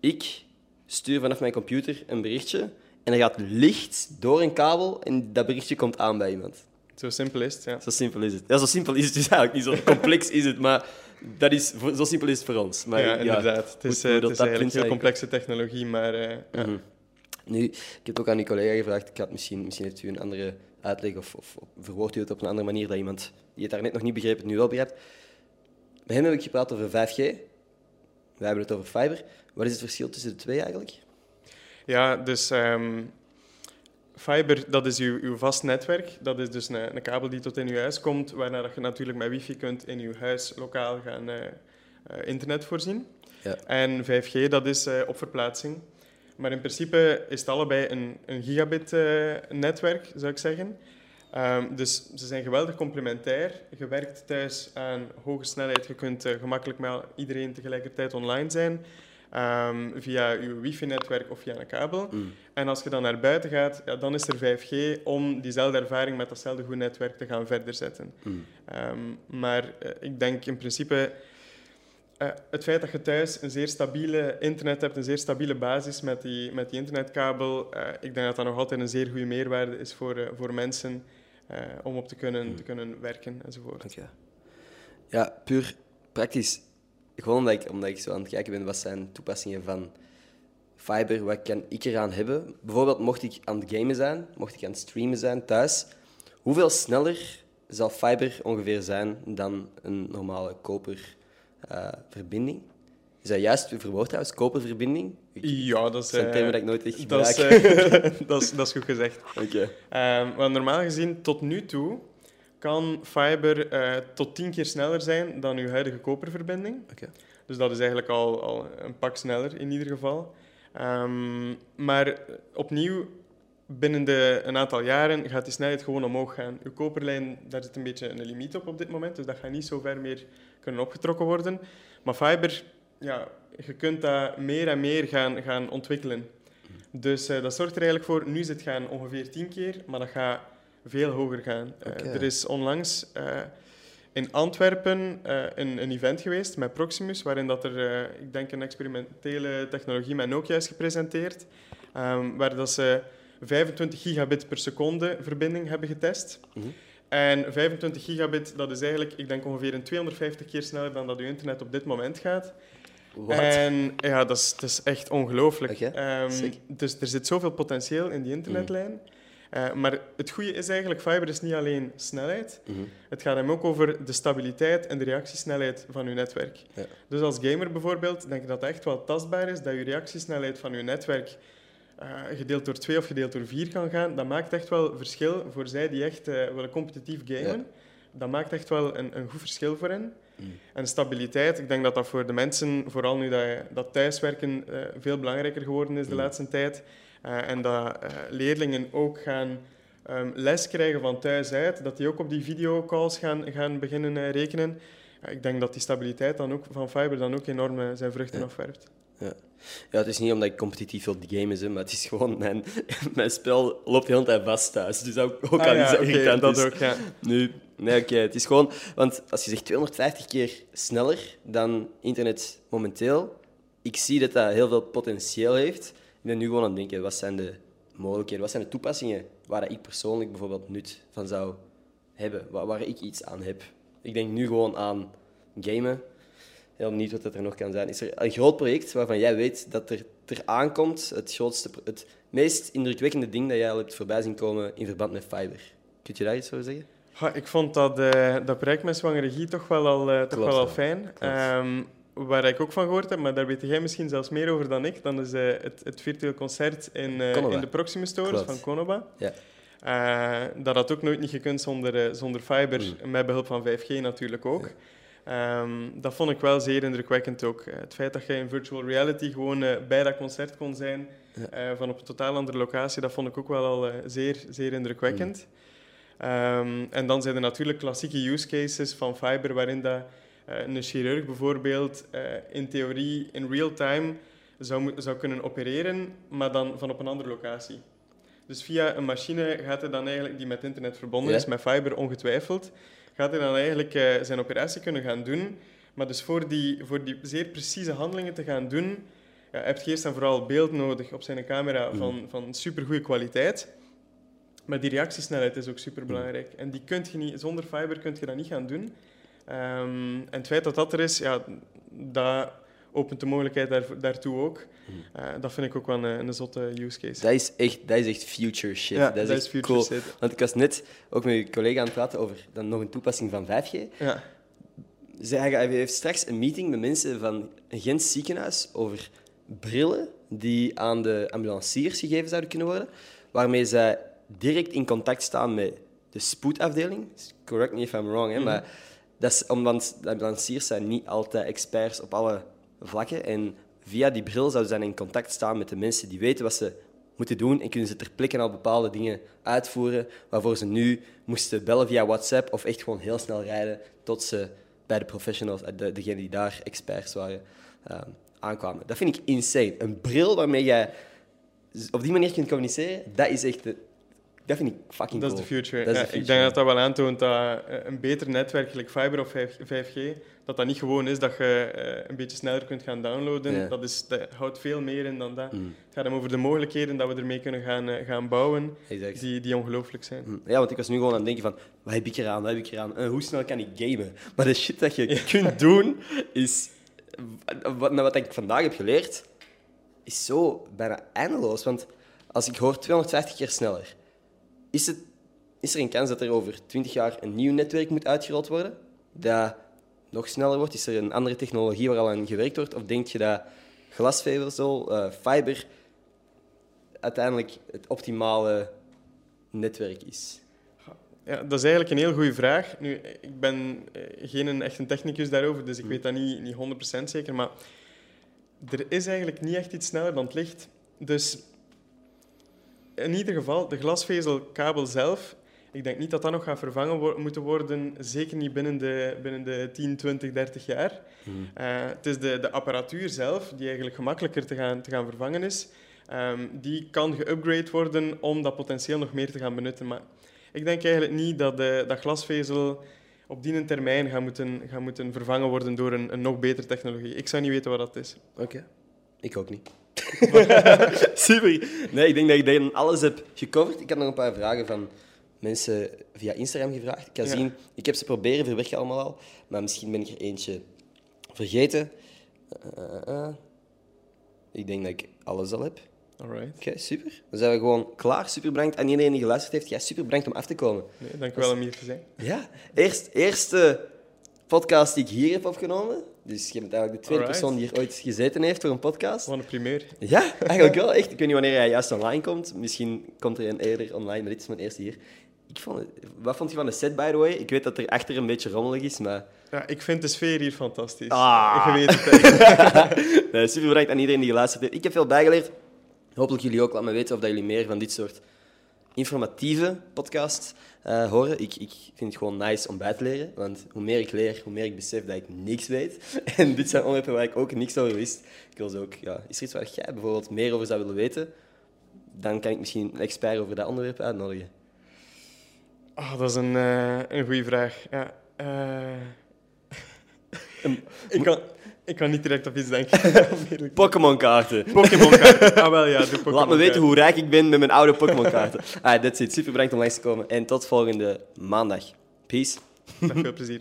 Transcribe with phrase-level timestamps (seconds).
[0.00, 0.42] ik
[0.86, 2.70] stuur vanaf mijn computer een berichtje
[3.08, 6.64] en er gaat licht door een kabel en dat berichtje komt aan bij iemand.
[6.94, 7.80] Zo simpel is het, ja.
[7.80, 8.42] Zo simpel is het.
[8.46, 9.78] Ja, zo simpel is het dus eigenlijk niet.
[9.78, 10.86] Zo complex is het, maar
[11.38, 12.84] dat is, zo simpel is het voor ons.
[12.84, 13.72] Maar, ja, inderdaad.
[13.72, 16.66] Het is, eh, het is eigenlijk heel complexe technologie, maar eh, ja.
[16.66, 16.76] Mhm.
[17.44, 19.08] Nu, ik heb ook aan uw collega gevraagd.
[19.08, 22.30] Ik had misschien, misschien heeft u een andere uitleg of, of, of verwoordt u het
[22.30, 24.56] op een andere manier dat iemand die het daar net nog niet begreep, het nu
[24.56, 24.94] wel begrijpt.
[26.06, 27.16] Bij hem heb ik gepraat over 5G.
[28.36, 29.24] Wij hebben het over fiber.
[29.54, 30.98] Wat is het verschil tussen de twee eigenlijk?
[31.88, 33.02] Ja, dus ehm,
[34.16, 36.16] fiber, dat is uw, uw vast netwerk.
[36.20, 38.80] Dat is dus een, een kabel die tot in uw huis komt, waarna dat je
[38.80, 41.50] natuurlijk met wifi kunt in uw huis lokaal gaan eh, eh,
[42.24, 43.06] internet voorzien.
[43.42, 43.56] Ja.
[43.66, 45.80] En 5G, dat is eh, op verplaatsing.
[46.36, 50.78] Maar in principe is het allebei een, een gigabit-netwerk, zou ik zeggen.
[51.32, 53.60] Ehm, dus ze zijn geweldig complementair.
[53.76, 55.86] Je werkt thuis aan hoge snelheid.
[55.86, 58.84] Je kunt gemakkelijk met iedereen tegelijkertijd online zijn.
[59.30, 62.08] Ehm, via je wifi-netwerk of via een kabel.
[62.10, 62.32] Mm.
[62.52, 66.16] En als je dan naar buiten gaat, ja, dan is er 5G om diezelfde ervaring
[66.16, 68.12] met datzelfde goed netwerk te gaan verder zetten.
[68.22, 68.44] Mm.
[68.64, 71.12] Ehm, maar eh, ik denk in principe
[72.16, 76.00] eh, het feit dat je thuis een zeer stabiele internet hebt, een zeer stabiele basis
[76.00, 79.24] met die, met die internetkabel, eh, ik denk dat dat nog altijd een zeer goede
[79.24, 81.04] meerwaarde is voor, voor mensen
[81.82, 83.84] om op te kunnen, te kunnen werken enzovoort.
[83.84, 84.10] Oké.
[85.08, 85.74] Ja, puur
[86.12, 86.60] praktisch.
[87.22, 89.90] Gewoon omdat ik, omdat ik zo aan het kijken ben, wat zijn toepassingen van
[90.76, 92.54] fiber, wat kan ik eraan hebben?
[92.60, 95.86] Bijvoorbeeld, mocht ik aan het gamen zijn, mocht ik aan het streamen zijn thuis,
[96.42, 102.60] hoeveel sneller zal fiber ongeveer zijn dan een normale koperverbinding?
[103.22, 105.14] is dat juist verwoord trouwens, koperverbinding?
[105.32, 107.62] Ik- Ja, dat is, zijn eh, termen dat ik nooit echt dat, is, gebruik.
[107.62, 109.20] eh, dat, is, dat is goed gezegd.
[109.44, 109.70] Oké.
[109.88, 111.98] Ehm, want normaal gezien, tot nu toe,
[112.58, 116.76] kan fiber eh, tot tien keer sneller zijn dan uw huidige koperverbinding.
[116.90, 117.10] Oké.
[117.46, 120.34] Dus dat is eigenlijk al, al een pak sneller in ieder geval.
[120.72, 122.18] Ehm, maar
[122.54, 123.06] opnieuw,
[123.66, 126.58] binnen de, een aantal jaren gaat die snelheid gewoon omhoog gaan.
[126.62, 129.50] Uw koperlijn, daar zit een beetje een limiet op op dit moment, dus dat gaat
[129.50, 130.24] niet zo ver meer
[130.60, 131.60] kunnen opgetrokken worden.
[132.02, 132.62] Maar fiber,
[132.98, 133.28] ja,
[133.66, 136.30] je kunt dat meer en meer gaan, gaan ontwikkelen.
[136.90, 140.00] Dus eh, dat zorgt er eigenlijk voor, nu is het gaan ongeveer tien keer, maar
[140.00, 140.40] dat gaat
[140.88, 141.74] veel hoger gaan.
[141.78, 143.40] Eh, er is onlangs eh,
[144.12, 148.62] in Antwerpen eh, een, een event geweest met Proximus, waarin dat er, ik denk, een
[148.62, 151.46] experimentele technologie met Nokia is gepresenteerd,
[151.92, 153.00] ehm, waar dat ze
[153.42, 156.40] 25 gigabit per seconde verbinding hebben getest.
[156.54, 156.66] Mhm.
[157.08, 161.18] En 25 gigabit, dat is eigenlijk, ik denk ongeveer een 250 keer sneller dan dat
[161.18, 162.54] uw internet op dit moment gaat.
[163.14, 163.38] Wat?
[163.38, 165.80] En ja, dat is, dat is echt ongelooflijk.
[165.80, 169.00] Ehm, dus er zit zoveel potentieel in die internetlijn.
[169.50, 172.60] Eh, maar het goede is eigenlijk, fiber is niet alleen snelheid.
[172.66, 172.78] Mhm.
[173.08, 176.58] Het gaat hem ook over de stabiliteit en de reactiesnelheid van uw netwerk.
[176.74, 176.82] Ja.
[177.08, 180.58] Dus als gamer bijvoorbeeld, denk ik dat het echt wel tastbaar is dat je reactiesnelheid
[180.58, 181.36] van uw netwerk
[181.98, 184.16] eh, gedeeld door 2 of gedeeld door 4 kan gaan.
[184.16, 187.66] Dat maakt echt wel verschil voor zij die echt eh, willen competitief gamen.
[188.12, 190.12] Dat maakt echt wel een, een goed verschil voor hen.
[190.36, 190.58] Mm.
[190.72, 194.64] En stabiliteit, ik denk dat dat voor de mensen, vooral nu dat, je- dat thuiswerken
[195.00, 196.18] veel belangrijker geworden is de Mm.
[196.20, 196.82] laatste tijd.
[197.22, 199.58] Eh, en dat eh, leerlingen ook gaan
[200.02, 204.16] ehm, les krijgen van thuis uit, dat die ook op die videocalls gaan, gaan beginnen
[204.16, 204.78] eh, rekenen.
[205.22, 208.38] Ja, ik denk dat die stabiliteit dan ook, van fiber dan ook enorm zijn vruchten
[208.38, 208.44] Ja.
[208.44, 208.86] afwerpt.
[209.90, 212.64] Ja, het is niet omdat ik competitief wil gamen, hè, maar het is gewoon mijn,
[213.14, 215.02] mijn spel loopt de hele tijd vast thuis.
[215.02, 216.64] Dus ook, ook Ah al ja, iets dat is.
[216.64, 216.96] ook, ja.
[217.20, 218.16] Nu, nee, oké.
[218.16, 218.70] Het is gewoon...
[218.94, 223.36] Want als je zegt 250 keer sneller dan internet momenteel,
[223.82, 225.92] ik zie dat dat heel veel potentieel heeft.
[226.28, 227.54] Ik ben nu gewoon aan het denken, wat zijn de
[227.96, 231.54] mogelijkheden, wat zijn de toepassingen waar ik persoonlijk bijvoorbeeld nut van zou
[232.14, 233.62] hebben, waar, waar ik iets aan heb.
[234.02, 235.10] Ik denk nu gewoon aan
[235.60, 236.02] gamen.
[236.76, 237.88] Heel benieuwd wat dat er nog kan zijn.
[237.88, 242.06] Is er een groot project waarvan jij weet dat er, er aankomt, het, grootste, het
[242.30, 245.72] meest indrukwekkende ding dat jij al hebt voorbij zien komen in verband met fiber?
[246.02, 246.86] Kun je daar iets over zeggen?
[247.12, 250.38] Ha, ik vond dat, eh, dat project met zwangere Guy toch wel al, eh, toch
[250.38, 251.10] wel al fijn.
[251.18, 251.82] Ehm,
[252.26, 254.84] waar ik ook van gehoord heb, maar daar weet jij misschien zelfs meer over dan
[254.84, 258.60] ik, dan is eh, het, het virtueel concert in, eh, in de Proximus Stores van
[258.60, 259.06] Konoba.
[259.16, 259.32] Ja.
[259.80, 263.10] Eh, dat had ook nooit niet gekund zonder, zonder fiber, Mm.
[263.10, 264.70] met behulp van 5G natuurlijk ook.
[265.24, 265.60] Ja.
[265.60, 267.64] Ehm, dat vond ik wel zeer indrukwekkend ook.
[267.70, 271.08] Het feit dat je in virtual reality gewoon bij dat concert kon zijn,
[271.52, 271.76] Ja.
[271.76, 275.46] van op een totaal andere locatie, dat vond ik ook wel al zeer, zeer indrukwekkend.
[276.18, 280.02] Ehm, en dan zijn er natuurlijk klassieke use cases van fiber, waarin dat,
[280.48, 284.14] een chirurg bijvoorbeeld eh, in theorie in real time
[284.58, 287.80] zou, zou kunnen opereren, maar dan van op een andere locatie.
[288.46, 291.36] Dus via een machine gaat hij dan eigenlijk, die met internet verbonden Ja.
[291.36, 292.72] is, met fiber ongetwijfeld,
[293.14, 295.58] gaat hij dan eigenlijk eh, zijn operatie kunnen gaan doen.
[295.94, 299.06] Maar dus voor die, voor die zeer precieze handelingen te gaan doen,
[299.52, 303.68] ja, heb je eerst en vooral beeld nodig op zijn camera van, van supergoeie kwaliteit.
[304.64, 306.52] Maar die reactiesnelheid is ook super belangrijk.
[306.56, 308.92] En die kunt je niet, zonder fiber kun je dat niet gaan doen.
[309.48, 311.44] Ehm, en het feit dat dat er is, ja,
[311.90, 312.50] dat
[312.92, 314.66] opent de mogelijkheid daar, daartoe ook.
[315.12, 317.20] Eh, dat vind ik ook wel een, een zotte use case.
[317.20, 318.96] Dat is echt, dat is echt future shit.
[318.96, 319.84] ja, dat is echt future cool.
[319.84, 320.16] shit.
[320.18, 322.88] Want ik was net ook met je collega aan het praten over dan nog een
[322.88, 323.98] toepassing van 5G.
[323.98, 324.22] Ja.
[325.20, 329.10] Zij heeft straks een meeting met mensen van een Gens ziekenhuis over
[329.60, 332.88] brillen die aan de ambulanciers gegeven zouden kunnen worden,
[333.30, 335.72] waarmee zij direct in contact staan met
[336.10, 337.06] de spoedafdeling.
[337.44, 338.64] Correct me if I'm wrong, hè, maar
[339.18, 342.42] dat is omdat de ambulanciers zijn niet altijd experts op alle
[342.80, 346.44] vlakken en via die bril zouden zij in contact staan met de mensen die weten
[346.44, 346.72] wat ze
[347.16, 351.64] moeten doen en kunnen ze ter plekke al bepaalde dingen uitvoeren waarvoor ze nu moesten
[351.64, 354.48] bellen via WhatsApp of echt gewoon heel snel rijden tot ze
[354.86, 357.42] bij de professionals, eh, de, degenen die daar experts waren,
[357.90, 358.00] uh,
[358.38, 358.82] aankwamen.
[358.86, 359.74] Dat vind ik insane.
[359.78, 360.90] Een bril waarmee jij
[361.90, 363.62] op die manier kunt communiceren, dat is echt...
[363.62, 363.76] De,
[364.48, 365.42] dat vind ik fucking Dat cool.
[365.42, 365.84] is de future.
[365.84, 366.20] Dat is Ja, de future.
[366.20, 369.56] Ik denk dat dat wel aantoont dat eh, een beter netwerk, gelijk fiber of 5,
[369.64, 370.00] 5G,
[370.44, 373.52] dat dat niet gewoon is dat je eh, een beetje sneller kunt gaan downloaden.
[373.54, 373.68] Ja.
[373.68, 375.52] Dat, is, dat houdt veel meer in dan dat.
[375.52, 375.74] Mm.
[375.84, 379.20] Het gaat hem over de mogelijkheden dat we ermee kunnen gaan, eh, gaan bouwen, Exact.
[379.20, 380.24] die, die ongelooflijk zijn.
[380.24, 380.50] Hm.
[380.50, 382.50] Ja, want ik was nu gewoon aan het denken van, wat heb ik eraan, wat
[382.50, 383.04] heb ik eraan?
[383.06, 384.12] Hoe snel kan ik gamen?
[384.36, 385.96] Maar de shit dat je kunt doen,
[386.32, 386.68] is...
[387.78, 389.24] Wat, wat ik vandaag heb geleerd,
[390.04, 391.64] is zo bijna eindeloos.
[391.64, 391.86] Want
[392.32, 393.96] als ik hoor 250 keer sneller,
[394.70, 394.96] is, het,
[395.60, 398.78] is er een kans dat er over 20 jaar een nieuw netwerk moet uitgerold worden?
[399.12, 399.54] Dat
[400.10, 400.74] nog sneller wordt?
[400.74, 402.74] Is er een andere technologie waar al aan gewerkt wordt?
[402.74, 403.42] Of denk je dat
[403.90, 405.66] glasvezel, eh fiber,
[407.00, 408.70] uiteindelijk het optimale
[409.50, 410.40] netwerk is?
[411.24, 412.74] Ja, dat is eigenlijk een heel goede vraag.
[412.80, 415.90] Nu, ik ben eh, geen echt een technicus daarover, dus ik Hm.
[415.90, 417.34] weet dat niet, niet 100% zeker.
[417.34, 417.48] Maar
[418.70, 420.68] er is eigenlijk niet echt iets sneller dan het licht.
[420.98, 421.38] Dus
[423.04, 425.36] in ieder geval, de glasvezelkabel zelf,
[425.72, 427.94] ik denk niet dat dat nog gaat vervangen wo- moeten worden.
[427.98, 431.00] Zeker niet binnen de, binnen de 10, 20, 30 jaar.
[431.54, 435.42] Eh, het is de, de apparatuur zelf die eigenlijk gemakkelijker te gaan, te gaan vervangen
[435.42, 435.68] is.
[436.06, 439.86] Ehm, die kan geüpgrade worden om dat potentieel nog meer te gaan benutten.
[439.86, 440.00] Maar
[440.52, 442.84] ik denk eigenlijk niet dat, de, dat glasvezel
[443.26, 447.14] op die termijn gaat moeten, gaat moeten vervangen worden door een, een nog betere technologie.
[447.14, 448.16] Ik zou niet weten wat dat is.
[448.36, 448.66] Oké.
[449.20, 449.70] Ik ook niet.
[451.14, 451.68] Super.
[451.90, 453.80] Nee, ik denk dat ik dan alles heb gecoverd.
[453.80, 454.88] Ik had nog een paar vragen van
[455.38, 457.06] mensen via Instagram gevraagd.
[457.06, 457.30] Ik kan Ja.
[457.36, 459.16] zien, ik heb ze proberen verwerken allemaal al,
[459.48, 460.60] maar misschien ben ik er eentje
[461.32, 461.90] vergeten.
[462.76, 463.28] Eh, eh, eh.
[464.52, 465.80] Ik denk dat ik alles al heb.
[466.16, 466.56] Alright.
[466.56, 467.22] Oké, super.
[467.30, 468.28] Dan zijn we gewoon klaar.
[468.28, 469.68] Super bedankt aan iedereen die geluisterd heeft.
[469.68, 470.84] Jij super bedankt om af te komen.
[470.98, 472.00] Nee, dank u wel om hier te zijn.
[472.16, 473.88] Ja, eerst, eerste
[474.46, 476.02] podcast die ik hier heb opgenomen.
[476.28, 477.40] Dus je bent eigenlijk de tweede Alright.
[477.40, 479.26] persoon die hier ooit gezeten heeft voor een podcast.
[479.26, 479.84] Wat een primeur.
[479.98, 480.94] Ja, eigenlijk wel.
[480.94, 481.10] Echt.
[481.10, 482.54] Ik weet niet wanneer hij juist online komt.
[482.54, 484.96] Misschien komt er een eerder online, maar dit is mijn eerste hier.
[485.48, 485.88] Ik vond het,
[486.22, 487.32] wat vond je van de set, by the way?
[487.32, 489.24] Ik weet dat er achter een beetje rommelig is, maar...
[489.50, 491.08] Ja, ik vind de sfeer hier fantastisch.
[491.08, 491.64] Ah.
[491.66, 493.32] Je weet het.
[493.32, 494.74] nee, super bedankt aan iedereen die geluisterd heeft.
[494.74, 495.50] Ik heb veel bijgeleerd.
[496.14, 496.72] Hopelijk jullie ook.
[496.72, 498.20] Laat me weten of dat jullie meer van dit soort
[498.98, 501.40] informatieve podcasts eh, horen.
[501.40, 503.32] Ik, ik vind het gewoon nice om bij te leren.
[503.34, 506.20] Want hoe meer ik leer, hoe meer ik besef dat ik niks weet.
[506.36, 508.20] En dit zijn onderwerpen waar ik ook niks over wist.
[508.50, 508.94] Ik wil ze ook...
[508.94, 511.32] Ja, is er iets waar jij bijvoorbeeld meer over zou willen weten?
[512.12, 514.48] Dan kan ik misschien een expert over dat onderwerp uitnodigen.
[515.94, 517.86] Ah, dat is een, eh, een goede vraag.
[517.90, 518.14] Ja.
[518.36, 518.96] eh,
[521.08, 521.38] ik, kan,
[521.88, 523.00] ik kan niet direct op iets denken.
[523.74, 524.64] Pokémon-kaarten.
[524.72, 525.54] Pokémon-kaart.
[525.54, 527.92] Ah, wel ja, doe Pokémon Laat me weten hoe rijk ik ben met mijn oude
[527.92, 528.60] Pokémon-kaarten.
[528.82, 529.32] Ah, that's it.
[529.32, 530.28] Super bedankt om langs te komen.
[530.28, 531.84] En tot volgende maandag.
[532.26, 532.58] Peace.
[532.98, 533.60] Met veel plezier.